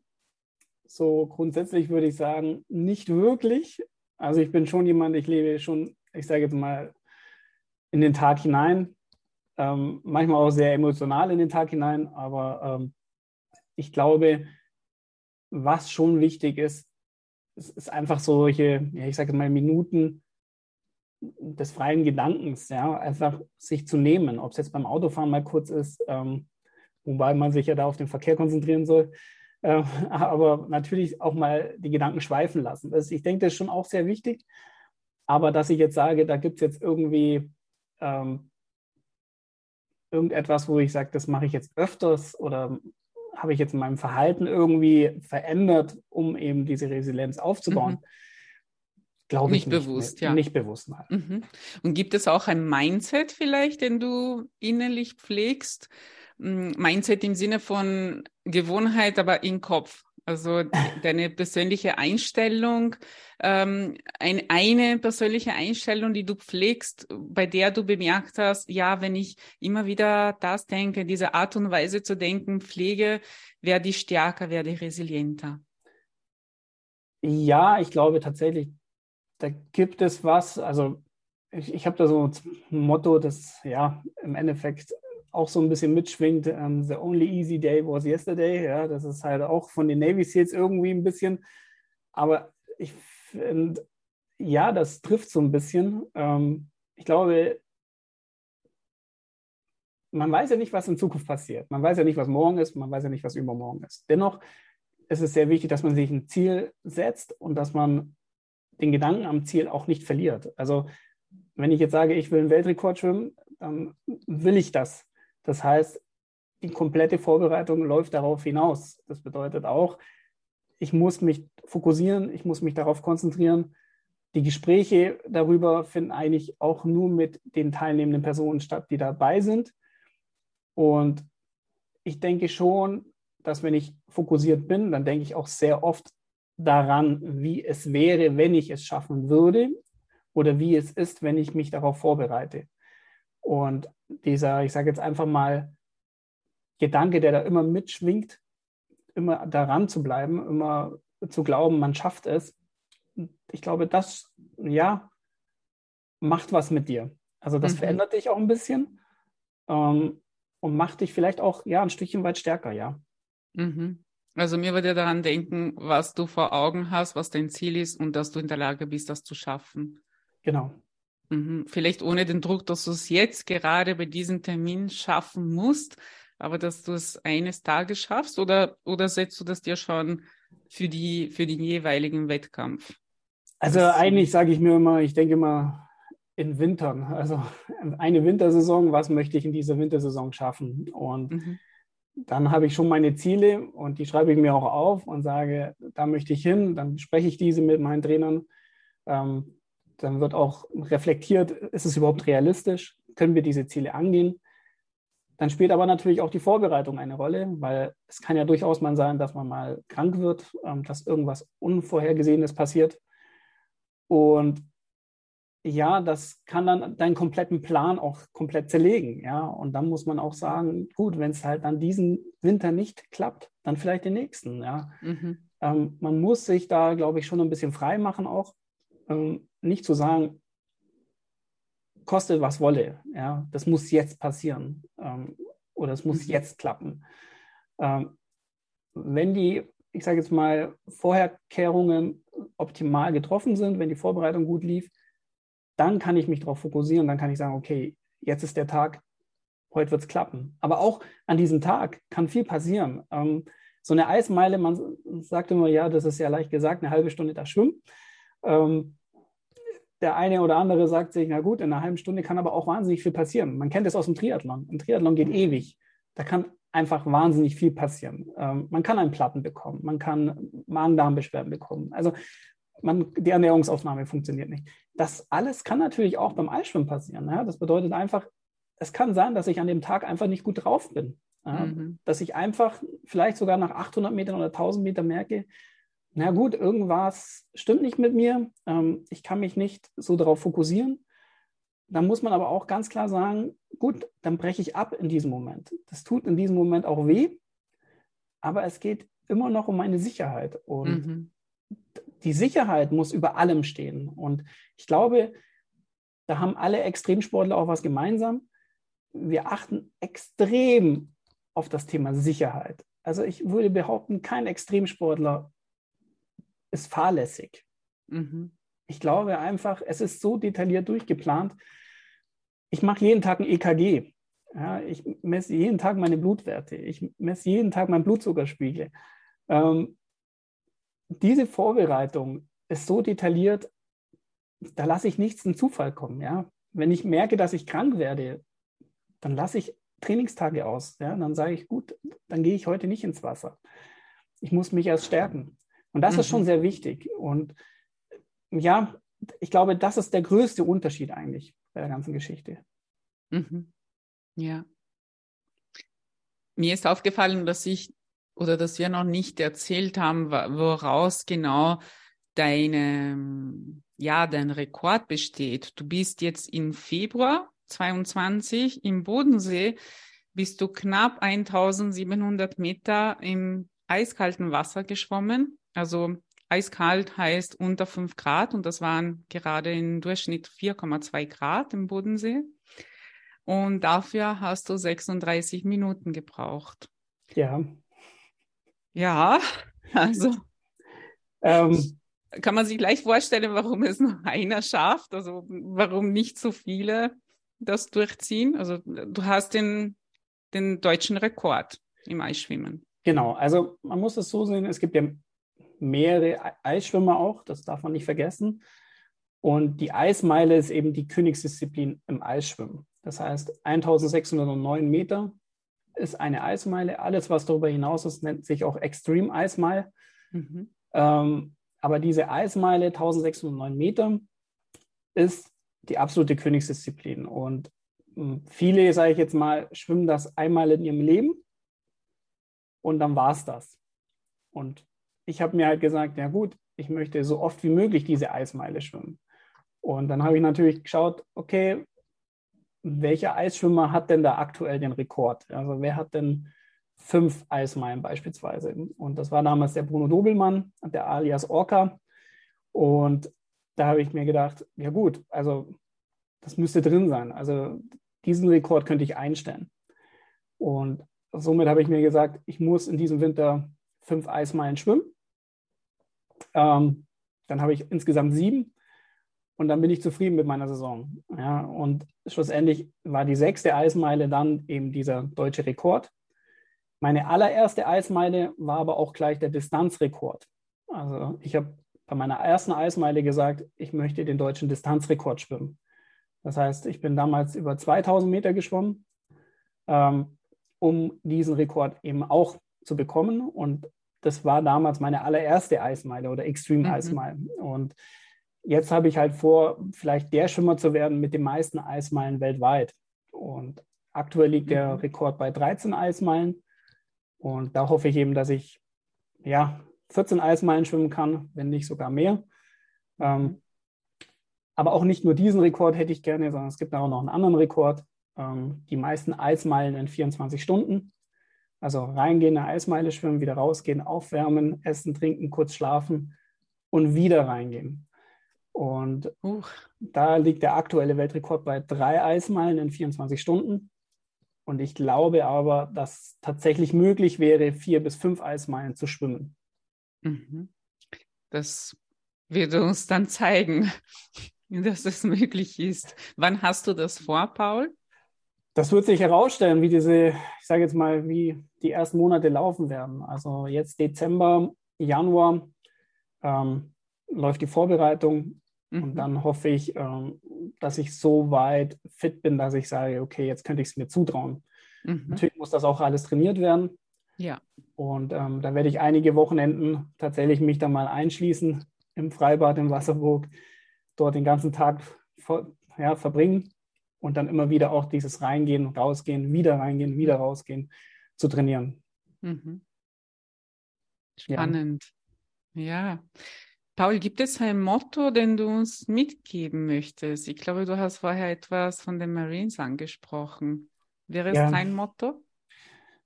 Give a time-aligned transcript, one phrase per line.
[0.86, 3.82] So grundsätzlich würde ich sagen, nicht wirklich.
[4.18, 6.94] Also ich bin schon jemand, ich lebe schon, ich sage jetzt mal,
[7.92, 8.96] in den Tag hinein
[9.62, 12.94] ähm, manchmal auch sehr emotional in den Tag hinein, aber ähm,
[13.76, 14.48] ich glaube,
[15.52, 16.88] was schon wichtig ist,
[17.56, 20.24] ist, ist einfach solche, ja, ich sage mal, Minuten
[21.20, 25.70] des freien Gedankens, ja, einfach sich zu nehmen, ob es jetzt beim Autofahren mal kurz
[25.70, 26.48] ist, ähm,
[27.04, 29.12] wobei man sich ja da auf den Verkehr konzentrieren soll,
[29.62, 32.92] äh, aber natürlich auch mal die Gedanken schweifen lassen.
[32.92, 34.46] Das, ich denke, das ist schon auch sehr wichtig,
[35.26, 37.50] aber dass ich jetzt sage, da gibt es jetzt irgendwie
[38.00, 38.50] ähm,
[40.12, 42.80] irgendetwas, wo ich sage, das mache ich jetzt öfters oder
[43.36, 47.94] habe ich jetzt in meinem Verhalten irgendwie verändert, um eben diese Resilienz aufzubauen?
[47.94, 48.06] Mhm.
[49.30, 49.86] Glaube ich nicht.
[49.86, 50.34] bewusst, ja.
[50.34, 51.06] Nicht bewusst mal.
[51.10, 51.44] Mhm.
[51.84, 55.88] Und gibt es auch ein Mindset vielleicht, den du innerlich pflegst?
[56.42, 60.04] Mm, Mindset im Sinne von Gewohnheit, aber im Kopf.
[60.26, 60.64] Also
[61.04, 62.96] deine persönliche Einstellung,
[63.40, 69.16] ähm, ein, eine persönliche Einstellung, die du pflegst, bei der du bemerkt hast, ja, wenn
[69.16, 73.22] ich immer wieder das denke, diese Art und Weise zu denken pflege,
[73.62, 75.60] werde ich stärker, werde ich resilienter.
[77.22, 78.70] Ja, ich glaube tatsächlich,
[79.38, 80.58] da gibt es was.
[80.58, 81.04] Also
[81.52, 82.34] ich, ich habe da so ein
[82.72, 84.92] Motto, das ja im Endeffekt
[85.32, 86.48] auch so ein bisschen mitschwingt.
[86.48, 88.66] Ähm, the only easy day was yesterday.
[88.66, 91.44] Ja, das ist halt auch von den Navy Seals irgendwie ein bisschen.
[92.12, 93.88] Aber ich finde,
[94.38, 96.04] ja, das trifft so ein bisschen.
[96.16, 97.60] Ähm, ich glaube,
[100.12, 101.72] man weiß ja nicht, was in Zukunft passiert.
[101.72, 102.76] Man weiß ja nicht, was morgen ist.
[102.76, 104.06] Man weiß ja nicht, was übermorgen ist.
[104.10, 104.40] Dennoch
[105.08, 108.16] ist es sehr wichtig, dass man sich ein Ziel setzt und dass man
[108.82, 110.52] den Gedanken am Ziel auch nicht verliert.
[110.58, 110.88] Also
[111.56, 113.94] wenn ich jetzt sage, ich will einen Weltrekord schwimmen, dann
[114.28, 115.06] will ich das.
[115.44, 116.02] Das heißt,
[116.62, 119.02] die komplette Vorbereitung läuft darauf hinaus.
[119.08, 119.98] Das bedeutet auch,
[120.80, 123.76] ich muss mich fokussieren, ich muss mich darauf konzentrieren.
[124.34, 129.74] Die Gespräche darüber finden eigentlich auch nur mit den teilnehmenden Personen statt, die dabei sind.
[130.74, 131.26] Und
[132.04, 136.12] ich denke schon, dass wenn ich fokussiert bin, dann denke ich auch sehr oft
[136.58, 139.70] daran, wie es wäre, wenn ich es schaffen würde
[140.34, 142.68] oder wie es ist, wenn ich mich darauf vorbereite.
[143.42, 143.90] Und
[144.26, 145.74] dieser, ich sage jetzt einfach mal,
[146.80, 148.42] Gedanke, der da immer mitschwingt,
[149.14, 150.94] immer daran zu bleiben, immer
[151.30, 152.58] zu glauben, man schafft es,
[153.52, 155.12] ich glaube, das, ja,
[156.20, 157.16] macht was mit dir.
[157.40, 157.78] Also das mhm.
[157.78, 159.00] verändert dich auch ein bisschen
[159.68, 160.22] ähm,
[160.60, 163.00] und macht dich vielleicht auch, ja, ein Stückchen weit stärker, ja.
[163.54, 164.04] Mhm.
[164.36, 168.16] Also mir würde daran denken, was du vor Augen hast, was dein Ziel ist und
[168.16, 170.02] dass du in der Lage bist, das zu schaffen.
[170.44, 170.74] Genau.
[171.32, 171.66] Mhm.
[171.68, 175.96] Vielleicht ohne den Druck, dass du es jetzt gerade bei diesem Termin schaffen musst,
[176.38, 180.24] aber dass du es eines Tages schaffst oder, oder setzt du das dir schon
[180.70, 182.94] für, die, für den jeweiligen Wettkampf?
[183.60, 185.88] Also das eigentlich sage ich mir immer, ich denke immer
[186.36, 187.04] in Wintern.
[187.04, 187.42] Also
[187.98, 190.90] eine Wintersaison, was möchte ich in dieser Wintersaison schaffen?
[190.92, 191.60] Und mhm.
[192.16, 195.76] dann habe ich schon meine Ziele und die schreibe ich mir auch auf und sage,
[195.94, 196.76] da möchte ich hin.
[196.76, 198.48] Dann bespreche ich diese mit meinen Trainern.
[199.06, 199.61] Ähm,
[200.04, 202.96] dann wird auch reflektiert, ist es überhaupt realistisch?
[203.16, 204.40] Können wir diese Ziele angehen?
[205.38, 208.96] Dann spielt aber natürlich auch die Vorbereitung eine Rolle, weil es kann ja durchaus mal
[208.96, 213.00] sein, dass man mal krank wird, ähm, dass irgendwas Unvorhergesehenes passiert.
[214.08, 214.62] Und
[215.64, 219.20] ja, das kann dann deinen kompletten Plan auch komplett zerlegen.
[219.20, 223.10] Ja, und dann muss man auch sagen, gut, wenn es halt dann diesen Winter nicht
[223.12, 224.62] klappt, dann vielleicht den nächsten.
[224.62, 225.50] Ja, mhm.
[225.62, 228.54] ähm, man muss sich da, glaube ich, schon ein bisschen frei machen, auch
[229.10, 230.42] ähm, nicht zu sagen,
[232.06, 233.02] koste was wolle.
[233.14, 235.38] Ja, das muss jetzt passieren ähm,
[235.74, 236.32] oder es muss mhm.
[236.32, 237.06] jetzt klappen.
[237.80, 238.18] Ähm,
[238.94, 242.24] wenn die, ich sage jetzt mal, Vorherkehrungen
[242.58, 244.90] optimal getroffen sind, wenn die Vorbereitung gut lief,
[245.78, 249.02] dann kann ich mich darauf fokussieren, dann kann ich sagen, okay, jetzt ist der Tag,
[249.74, 250.58] heute wird es klappen.
[250.60, 253.04] Aber auch an diesem Tag kann viel passieren.
[253.12, 253.46] Ähm,
[253.82, 257.34] so eine Eismeile, man sagt immer, ja, das ist ja leicht gesagt, eine halbe Stunde
[257.34, 257.82] da schwimmen.
[258.44, 258.96] Ähm,
[260.02, 262.66] der eine oder andere sagt sich, na gut, in einer halben Stunde kann aber auch
[262.66, 263.58] wahnsinnig viel passieren.
[263.58, 264.68] Man kennt es aus dem Triathlon.
[264.72, 265.78] Ein Triathlon geht ewig.
[266.16, 268.32] Da kann einfach wahnsinnig viel passieren.
[268.38, 271.94] Ähm, man kann einen Platten bekommen, man kann Magen-Darm-Beschwerden bekommen.
[271.94, 272.14] Also
[272.82, 274.68] man, die Ernährungsaufnahme funktioniert nicht.
[274.96, 277.28] Das alles kann natürlich auch beim Eisschwimmen passieren.
[277.30, 277.44] Ja?
[277.44, 278.26] Das bedeutet einfach,
[278.78, 281.20] es kann sein, dass ich an dem Tag einfach nicht gut drauf bin.
[281.46, 281.66] Ja?
[281.66, 282.00] Mhm.
[282.06, 285.46] Dass ich einfach vielleicht sogar nach 800 Metern oder 1000 Metern merke,
[286.14, 288.52] na gut, irgendwas stimmt nicht mit mir.
[288.66, 291.06] Ähm, ich kann mich nicht so darauf fokussieren.
[291.88, 295.30] Dann muss man aber auch ganz klar sagen, gut, dann breche ich ab in diesem
[295.30, 295.74] Moment.
[295.88, 297.38] Das tut in diesem Moment auch weh,
[298.42, 300.60] aber es geht immer noch um meine Sicherheit.
[300.66, 301.32] Und mhm
[302.24, 304.10] die Sicherheit muss über allem stehen.
[304.10, 304.44] Und
[304.78, 305.34] ich glaube,
[306.28, 308.48] da haben alle Extremsportler auch was gemeinsam.
[309.14, 311.14] Wir achten extrem
[311.54, 312.86] auf das Thema Sicherheit.
[313.04, 315.52] Also ich würde behaupten, kein Extremsportler
[316.72, 317.66] ist fahrlässig.
[318.08, 318.52] Mhm.
[318.88, 321.56] Ich glaube einfach, es ist so detailliert durchgeplant.
[322.70, 324.14] Ich mache jeden Tag ein EKG.
[324.54, 326.76] Ja, ich messe jeden Tag meine Blutwerte.
[326.76, 328.92] Ich messe jeden Tag meinen Blutzuckerspiegel.
[329.48, 329.98] Ähm,
[331.08, 333.70] diese Vorbereitung ist so detailliert,
[334.76, 336.22] da lasse ich nichts zum Zufall kommen.
[336.22, 336.50] Ja?
[336.74, 338.44] Wenn ich merke, dass ich krank werde,
[339.20, 340.98] dann lasse ich Trainingstage aus.
[341.00, 341.16] Ja?
[341.16, 343.58] Dann sage ich, gut, dann gehe ich heute nicht ins Wasser.
[344.40, 345.58] Ich muss mich erst stärken.
[345.94, 346.20] Und das mhm.
[346.22, 346.46] ist schon mhm.
[346.46, 347.10] sehr wichtig.
[347.18, 347.54] Und
[348.52, 348.96] ja,
[349.40, 352.64] ich glaube, das ist der größte Unterschied eigentlich bei der ganzen Geschichte.
[353.30, 353.72] Mhm.
[354.36, 354.66] Ja.
[356.56, 357.94] Mir ist aufgefallen, dass ich
[358.36, 361.80] oder dass wir noch nicht erzählt haben, woraus genau
[362.36, 363.18] deine,
[363.98, 365.74] ja, dein Rekord besteht.
[365.76, 369.78] Du bist jetzt im Februar 22 im Bodensee,
[370.34, 375.58] bist du knapp 1700 Meter im eiskalten Wasser geschwommen.
[375.74, 376.16] Also
[376.50, 382.42] eiskalt heißt unter 5 Grad und das waren gerade im Durchschnitt 4,2 Grad im Bodensee.
[383.46, 386.90] Und dafür hast du 36 Minuten gebraucht.
[387.34, 387.64] Ja,
[388.94, 389.40] ja,
[389.94, 390.36] also
[391.42, 392.00] ähm,
[392.42, 397.16] kann man sich gleich vorstellen, warum es nur einer schafft, also warum nicht so viele
[397.60, 398.56] das durchziehen.
[398.56, 399.96] Also du hast den,
[400.54, 402.86] den deutschen Rekord im Eisschwimmen.
[403.04, 405.04] Genau, also man muss es so sehen, es gibt ja
[405.82, 408.64] mehrere Eisschwimmer auch, das darf man nicht vergessen.
[409.42, 412.86] Und die Eismeile ist eben die Königsdisziplin im Eisschwimmen.
[413.02, 415.34] Das heißt 1609 Meter
[415.96, 417.00] ist eine Eismeile.
[417.00, 419.92] Alles, was darüber hinaus ist, nennt sich auch Extreme Eismeile.
[420.32, 420.74] Mhm.
[420.94, 424.20] Ähm, aber diese Eismeile, 1609 Meter,
[425.16, 425.52] ist
[425.84, 427.26] die absolute Königsdisziplin.
[427.26, 427.72] Und
[428.16, 431.34] hm, viele, sage ich jetzt mal, schwimmen das einmal in ihrem Leben
[432.82, 433.80] und dann war es das.
[434.52, 434.86] Und
[435.32, 438.82] ich habe mir halt gesagt, ja gut, ich möchte so oft wie möglich diese Eismeile
[438.82, 439.18] schwimmen.
[439.80, 441.86] Und dann habe ich natürlich geschaut, okay,
[442.84, 445.50] welcher Eisschwimmer hat denn da aktuell den Rekord?
[445.50, 446.50] Also wer hat denn
[446.98, 448.74] fünf Eismeilen beispielsweise?
[448.98, 451.98] Und das war damals der Bruno Dobelmann, der alias Orca.
[452.74, 453.32] Und
[453.78, 455.74] da habe ich mir gedacht, ja gut, also
[456.42, 457.32] das müsste drin sein.
[457.32, 457.80] Also
[458.26, 459.70] diesen Rekord könnte ich einstellen.
[460.58, 463.70] Und somit habe ich mir gesagt, ich muss in diesem Winter
[464.02, 465.04] fünf Eismeilen schwimmen.
[466.54, 467.06] Ähm,
[467.48, 468.74] dann habe ich insgesamt sieben.
[469.58, 471.24] Und dann bin ich zufrieden mit meiner Saison.
[471.38, 476.10] Ja, und schlussendlich war die sechste Eismeile dann eben dieser deutsche Rekord.
[477.00, 480.48] Meine allererste Eismeile war aber auch gleich der Distanzrekord.
[480.88, 481.78] Also ich habe
[482.08, 485.78] bei meiner ersten Eismeile gesagt, ich möchte den deutschen Distanzrekord schwimmen.
[486.44, 489.06] Das heißt, ich bin damals über 2000 Meter geschwommen.
[489.88, 490.38] Ähm,
[490.82, 493.48] um diesen Rekord eben auch zu bekommen.
[493.48, 493.88] Und
[494.22, 496.94] das war damals meine allererste Eismeile oder Extreme mhm.
[496.94, 497.38] Eismeile.
[497.58, 497.96] Und
[498.64, 502.94] jetzt habe ich halt vor, vielleicht der Schwimmer zu werden mit den meisten Eismeilen weltweit.
[503.32, 504.72] Und aktuell liegt mhm.
[504.72, 506.64] der Rekord bei 13 Eismeilen.
[507.38, 508.80] Und da hoffe ich eben, dass ich
[509.44, 509.80] ja
[510.12, 512.44] 14 Eismeilen schwimmen kann, wenn nicht sogar mehr.
[513.20, 513.62] Ähm,
[514.76, 517.30] aber auch nicht nur diesen Rekord hätte ich gerne, sondern es gibt auch noch einen
[517.30, 518.04] anderen Rekord.
[518.38, 521.12] Ähm, die meisten Eismeilen in 24 Stunden.
[521.82, 526.38] Also reingehen, eine Eismeile schwimmen, wieder rausgehen, aufwärmen, essen, trinken, kurz schlafen
[526.92, 528.08] und wieder reingehen.
[528.72, 529.64] Und uh.
[530.00, 533.90] da liegt der aktuelle Weltrekord bei drei Eismeilen in 24 Stunden.
[534.64, 539.56] Und ich glaube aber, dass tatsächlich möglich wäre, vier bis fünf Eismeilen zu schwimmen.
[540.22, 540.70] Mhm.
[541.50, 541.98] Das
[542.48, 543.92] wird uns dann zeigen,
[544.70, 546.16] dass es möglich ist.
[546.38, 547.94] Wann hast du das vor, Paul?
[548.74, 552.90] Das wird sich herausstellen, wie diese, ich sage jetzt mal, wie die ersten Monate laufen
[552.90, 553.22] werden.
[553.22, 555.68] Also jetzt Dezember, Januar
[556.42, 556.94] ähm,
[557.30, 559.04] läuft die Vorbereitung mhm.
[559.04, 560.40] und dann hoffe ich, ähm,
[560.80, 564.08] dass ich so weit fit bin, dass ich sage, okay, jetzt könnte ich es mir
[564.08, 564.64] zutrauen.
[565.04, 565.26] Mhm.
[565.28, 566.98] Natürlich muss das auch alles trainiert werden.
[567.38, 567.60] Ja.
[567.96, 571.84] Und ähm, da werde ich einige Wochenenden tatsächlich mich dann mal einschließen
[572.16, 573.48] im Freibad in Wasserburg,
[574.16, 575.02] dort den ganzen Tag
[575.98, 576.72] ja, verbringen
[577.22, 580.92] und dann immer wieder auch dieses Reingehen, Rausgehen, wieder reingehen, wieder rausgehen
[581.38, 582.04] zu trainieren.
[582.42, 582.82] Mhm.
[584.38, 585.14] Spannend.
[585.74, 585.84] Ja.
[585.84, 586.24] ja.
[586.96, 590.48] Paul, gibt es ein Motto, den du uns mitgeben möchtest?
[590.48, 593.90] Ich glaube, du hast vorher etwas von den Marines angesprochen.
[594.28, 594.70] Wäre es ja.
[594.70, 595.44] dein Motto?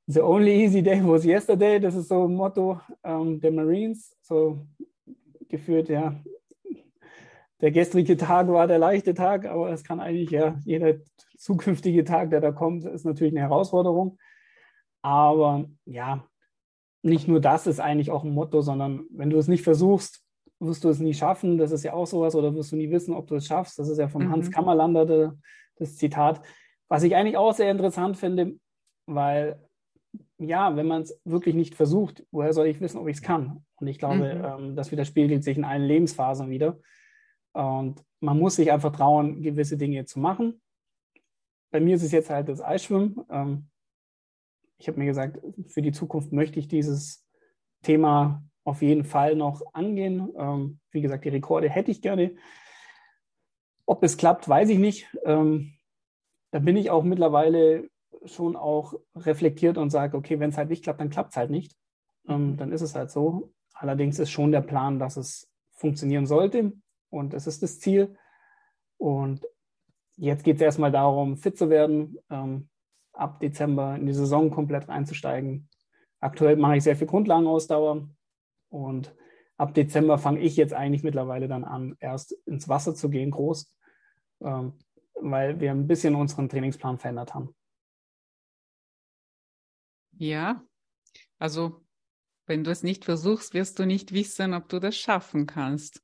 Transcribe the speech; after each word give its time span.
The 0.08 0.22
only 0.22 0.64
easy 0.64 0.82
day 0.82 1.02
was 1.04 1.26
yesterday. 1.26 1.80
Das 1.80 1.96
ist 1.96 2.08
so 2.08 2.28
ein 2.28 2.36
Motto 2.36 2.80
ähm, 3.04 3.40
der 3.40 3.52
Marines. 3.52 4.16
So 4.22 4.66
geführt, 5.48 5.90
ja, 5.90 6.20
der 7.62 7.72
gestrige 7.72 8.18
Tag 8.18 8.48
war 8.48 8.68
der 8.68 8.80
leichte 8.80 9.14
Tag, 9.14 9.46
aber 9.46 9.72
es 9.72 9.84
kann 9.84 10.00
eigentlich 10.00 10.32
ja 10.32 10.60
jeder 10.66 10.96
zukünftige 11.38 12.04
Tag, 12.04 12.30
der 12.30 12.42
da 12.42 12.52
kommt, 12.52 12.86
ist 12.86 13.06
natürlich 13.06 13.34
eine 13.34 13.42
Herausforderung. 13.42 14.18
Aber 15.02 15.66
ja, 15.86 16.26
nicht 17.02 17.28
nur 17.28 17.40
das 17.40 17.68
ist 17.68 17.80
eigentlich 17.80 18.12
auch 18.12 18.24
ein 18.24 18.34
Motto, 18.34 18.62
sondern 18.62 19.06
wenn 19.12 19.30
du 19.30 19.38
es 19.38 19.48
nicht 19.48 19.64
versuchst, 19.64 20.24
wirst 20.60 20.84
du 20.84 20.90
es 20.90 21.00
nie 21.00 21.14
schaffen. 21.14 21.58
Das 21.58 21.72
ist 21.72 21.84
ja 21.84 21.94
auch 21.94 22.08
sowas, 22.08 22.36
oder 22.36 22.56
wirst 22.56 22.72
du 22.72 22.76
nie 22.76 22.90
wissen, 22.90 23.14
ob 23.14 23.28
du 23.28 23.36
es 23.36 23.48
schaffst. 23.48 23.78
Das 23.78 23.90
ist 23.90 24.00
ja 24.00 24.08
von 24.08 24.26
mhm. 24.26 24.32
Hans 24.32 24.52
Kammerlander 24.52 25.36
das 25.78 25.98
Zitat, 25.98 26.42
was 26.88 27.04
ich 27.04 27.16
eigentlich 27.16 27.38
auch 27.38 27.54
sehr 27.54 27.72
interessant 27.72 28.18
finde, 28.18 28.56
weil 29.06 29.62
ja, 30.38 30.76
wenn 30.76 30.88
man 30.88 31.04
es 31.04 31.20
wirklich 31.24 31.56
nicht 31.56 31.76
versucht, 31.76 32.26
woher 32.32 32.54
soll 32.54 32.68
ich 32.68 32.82
wissen, 32.82 32.98
ob 32.98 33.08
ich 33.08 33.18
es 33.18 33.22
kann? 33.22 33.66
Und 33.76 33.88
ich 33.88 34.00
glaube, 34.00 34.36
mhm. 34.36 34.66
ähm, 34.66 34.76
das 34.76 34.92
widerspiegelt 34.92 35.44
sich 35.44 35.58
in 35.58 35.64
allen 35.64 35.84
Lebensphasen 35.84 36.50
wieder. 36.50 36.80
Und 37.56 38.04
man 38.20 38.38
muss 38.38 38.58
sich 38.58 38.72
einfach 38.72 38.92
trauen, 38.92 39.42
gewisse 39.42 39.78
Dinge 39.78 40.06
zu 40.06 40.20
machen. 40.20 40.62
Bei 41.72 41.80
mir 41.80 41.96
ist 41.96 42.04
es 42.04 42.12
jetzt 42.12 42.30
halt 42.30 42.50
das 42.50 42.62
Eisschwimmen. 42.62 43.22
Ähm, 43.30 43.70
ich 44.78 44.90
habe 44.90 45.00
mir 45.00 45.06
gesagt, 45.06 45.40
für 45.68 45.82
die 45.82 45.94
Zukunft 45.94 46.34
möchte 46.34 46.60
ich 46.60 46.68
dieses 46.68 47.26
Thema 47.82 48.44
auf 48.66 48.82
jeden 48.82 49.06
Fall 49.06 49.36
noch 49.38 49.62
angehen. 49.74 50.34
Ähm, 50.38 50.80
wie 50.92 51.02
gesagt, 51.02 51.24
die 51.24 51.30
Rekorde 51.30 51.70
hätte 51.70 51.92
ich 51.92 52.02
gerne. 52.02 52.36
Ob 53.86 54.04
es 54.04 54.18
klappt, 54.18 54.50
weiß 54.50 54.70
ich 54.70 54.80
nicht. 54.80 55.08
Ähm, 55.24 55.78
da 56.52 56.60
bin 56.60 56.76
ich 56.76 56.90
auch 56.90 57.04
mittlerweile 57.04 57.90
schon 58.26 58.58
auch 58.58 58.96
reflektiert 59.16 59.78
und 59.78 59.92
sage, 59.92 60.18
okay, 60.18 60.40
wenn 60.40 60.50
es 60.50 60.58
halt 60.58 60.70
nicht 60.70 60.84
klappt, 60.84 61.00
dann 61.00 61.10
klappt 61.10 61.32
es 61.32 61.38
halt 61.38 61.52
nicht. 61.52 61.74
Mhm. 62.24 62.58
dann 62.58 62.74
ist 62.74 62.82
es 62.82 62.96
halt 62.96 63.12
so. 63.12 63.54
Allerdings 63.74 64.20
ist 64.20 64.32
schon 64.32 64.52
der 64.52 64.62
Plan, 64.62 65.00
dass 65.00 65.16
es 65.16 65.50
funktionieren 65.72 66.26
sollte. 66.26 66.74
Und 67.10 67.34
das 67.34 67.48
ist 67.48 67.64
das 67.64 67.80
Ziel. 67.80 68.18
Und 68.98 69.46
jetzt 70.18 70.44
geht 70.44 70.58
es 70.58 70.62
erstmal 70.62 70.92
darum, 70.92 71.38
fit 71.38 71.58
zu 71.58 71.70
werden, 71.70 72.18
ähm, 72.30 72.70
ab 73.14 73.40
Dezember 73.40 73.96
in 73.96 74.06
die 74.06 74.14
Saison 74.14 74.52
komplett 74.52 74.88
reinzusteigen. 74.90 75.70
Aktuell 76.20 76.56
mache 76.56 76.78
ich 76.78 76.84
sehr 76.84 76.96
viel 76.96 77.08
Grundlagenausdauer 77.08 78.10
und 78.70 79.16
ab 79.58 79.74
Dezember 79.74 80.18
fange 80.18 80.40
ich 80.40 80.58
jetzt 80.58 80.74
eigentlich 80.74 81.04
mittlerweile 81.04 81.48
dann 81.48 81.64
an, 81.64 81.96
erst 82.00 82.34
ins 82.46 82.68
Wasser 82.68 82.96
zu 82.96 83.10
gehen, 83.10 83.32
groß, 83.32 83.74
ähm, 84.42 84.74
weil 85.16 85.60
wir 85.60 85.72
ein 85.72 85.88
bisschen 85.88 86.16
unseren 86.16 86.50
Trainingsplan 86.50 86.98
verändert 86.98 87.34
haben. 87.34 87.56
Ja, 90.18 90.64
also 91.40 91.86
wenn 92.48 92.64
du 92.64 92.72
es 92.72 92.84
nicht 92.84 93.06
versuchst, 93.06 93.54
wirst 93.54 93.80
du 93.80 93.86
nicht 93.86 94.14
wissen, 94.14 94.54
ob 94.54 94.70
du 94.70 94.80
das 94.80 94.96
schaffen 94.96 95.46
kannst. 95.46 96.02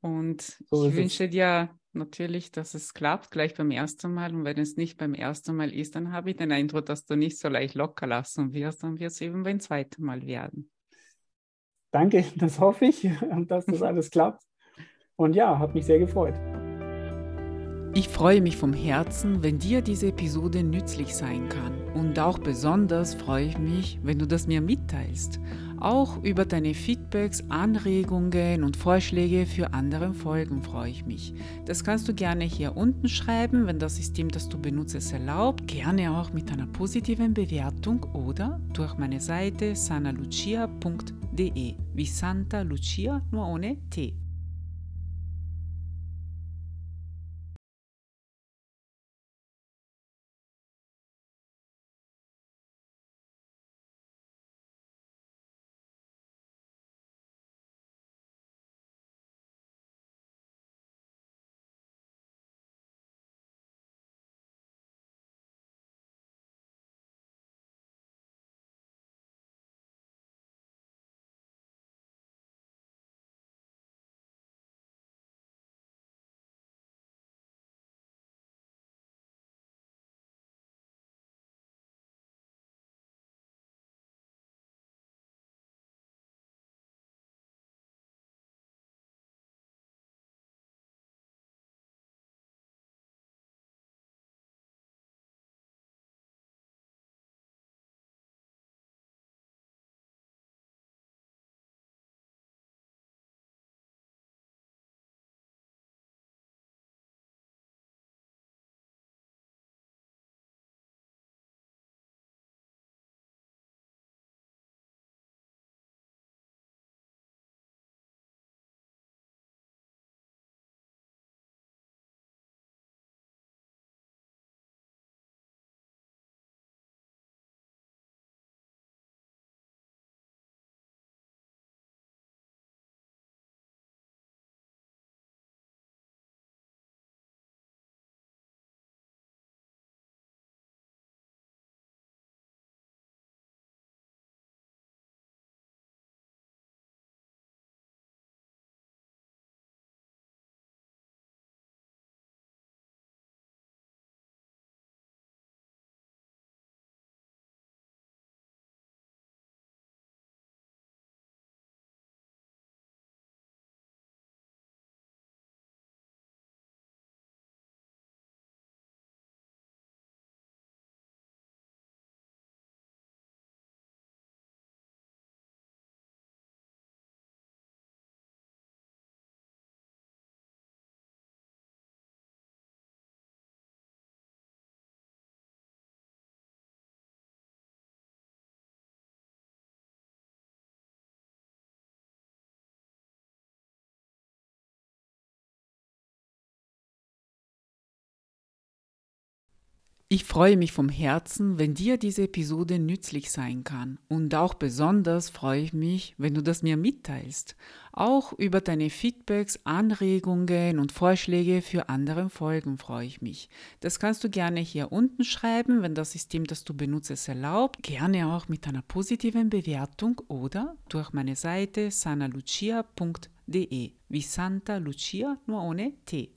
Und 0.00 0.42
so 0.70 0.86
ich 0.88 0.96
wünsche 0.96 1.24
es. 1.24 1.30
dir 1.30 1.70
natürlich, 1.92 2.52
dass 2.52 2.74
es 2.74 2.94
klappt, 2.94 3.30
gleich 3.30 3.54
beim 3.54 3.70
ersten 3.70 4.12
Mal. 4.12 4.34
Und 4.34 4.44
wenn 4.44 4.58
es 4.58 4.76
nicht 4.76 4.98
beim 4.98 5.14
ersten 5.14 5.56
Mal 5.56 5.72
ist, 5.72 5.94
dann 5.94 6.12
habe 6.12 6.30
ich 6.30 6.36
den 6.36 6.52
Eindruck, 6.52 6.86
dass 6.86 7.04
du 7.04 7.16
nicht 7.16 7.38
so 7.38 7.48
leicht 7.48 7.74
locker 7.74 8.06
lassen 8.06 8.52
wirst, 8.52 8.82
dann 8.82 8.98
wird 8.98 9.12
es 9.12 9.20
eben 9.20 9.42
beim 9.42 9.60
zweiten 9.60 10.02
Mal 10.02 10.26
werden. 10.26 10.70
Danke, 11.90 12.24
das 12.36 12.60
hoffe 12.60 12.86
ich, 12.86 13.08
dass 13.48 13.66
das 13.66 13.82
alles 13.82 14.10
klappt. 14.10 14.42
Und 15.16 15.34
ja, 15.34 15.58
hat 15.58 15.74
mich 15.74 15.84
sehr 15.84 15.98
gefreut. 15.98 16.34
Ich 17.92 18.08
freue 18.08 18.40
mich 18.40 18.56
vom 18.56 18.72
Herzen, 18.72 19.42
wenn 19.42 19.58
dir 19.58 19.82
diese 19.82 20.06
Episode 20.06 20.62
nützlich 20.62 21.14
sein 21.14 21.48
kann. 21.48 21.72
Und 21.92 22.20
auch 22.20 22.38
besonders 22.38 23.16
freue 23.16 23.46
ich 23.46 23.58
mich, 23.58 23.98
wenn 24.04 24.16
du 24.16 24.28
das 24.28 24.46
mir 24.46 24.60
mitteilst. 24.60 25.40
Auch 25.80 26.22
über 26.22 26.44
deine 26.44 26.74
Feedbacks, 26.74 27.42
Anregungen 27.48 28.62
und 28.64 28.76
Vorschläge 28.76 29.46
für 29.46 29.72
andere 29.72 30.12
Folgen 30.12 30.62
freue 30.62 30.90
ich 30.90 31.06
mich. 31.06 31.32
Das 31.64 31.84
kannst 31.84 32.06
du 32.06 32.14
gerne 32.14 32.44
hier 32.44 32.76
unten 32.76 33.08
schreiben, 33.08 33.66
wenn 33.66 33.78
das 33.78 33.96
System, 33.96 34.28
das 34.28 34.50
du 34.50 34.58
benutzt, 34.58 34.94
es 34.94 35.12
erlaubt. 35.12 35.66
Gerne 35.66 36.18
auch 36.18 36.34
mit 36.34 36.52
einer 36.52 36.66
positiven 36.66 37.32
Bewertung 37.32 38.02
oder 38.12 38.60
durch 38.74 38.98
meine 38.98 39.20
Seite 39.20 39.74
sanalucia.de 39.74 41.74
wie 41.94 42.06
Santa 42.06 42.60
Lucia 42.60 43.22
nur 43.30 43.48
ohne 43.48 43.78
T. 43.88 44.19
Ich 200.12 200.24
freue 200.24 200.56
mich 200.56 200.72
vom 200.72 200.88
Herzen, 200.88 201.60
wenn 201.60 201.74
dir 201.74 201.96
diese 201.96 202.24
Episode 202.24 202.80
nützlich 202.80 203.30
sein 203.30 203.62
kann. 203.62 204.00
Und 204.08 204.34
auch 204.34 204.54
besonders 204.54 205.30
freue 205.30 205.62
ich 205.62 205.72
mich, 205.72 206.16
wenn 206.18 206.34
du 206.34 206.42
das 206.42 206.64
mir 206.64 206.76
mitteilst. 206.76 207.54
Auch 207.92 208.32
über 208.32 208.60
deine 208.60 208.90
Feedbacks, 208.90 209.60
Anregungen 209.62 210.80
und 210.80 210.90
Vorschläge 210.90 211.62
für 211.62 211.88
andere 211.88 212.28
Folgen 212.28 212.76
freue 212.76 213.06
ich 213.06 213.22
mich. 213.22 213.48
Das 213.78 214.00
kannst 214.00 214.24
du 214.24 214.30
gerne 214.30 214.58
hier 214.58 214.90
unten 214.90 215.22
schreiben, 215.22 215.80
wenn 215.80 215.94
das 215.94 216.10
System, 216.10 216.42
das 216.42 216.64
du 216.64 216.74
benutzt, 216.74 217.12
es 217.12 217.28
erlaubt. 217.28 217.80
Gerne 217.84 218.34
auch 218.34 218.48
mit 218.48 218.66
einer 218.66 218.82
positiven 218.82 219.48
Bewertung 219.48 220.20
oder 220.26 220.74
durch 220.88 221.12
meine 221.12 221.36
Seite 221.36 221.92
sanalucia.de 221.92 223.92
wie 224.10 224.22
Santa 224.22 224.78
Lucia 224.78 225.38
nur 225.46 225.62
ohne 225.62 225.92
T. 226.04 226.28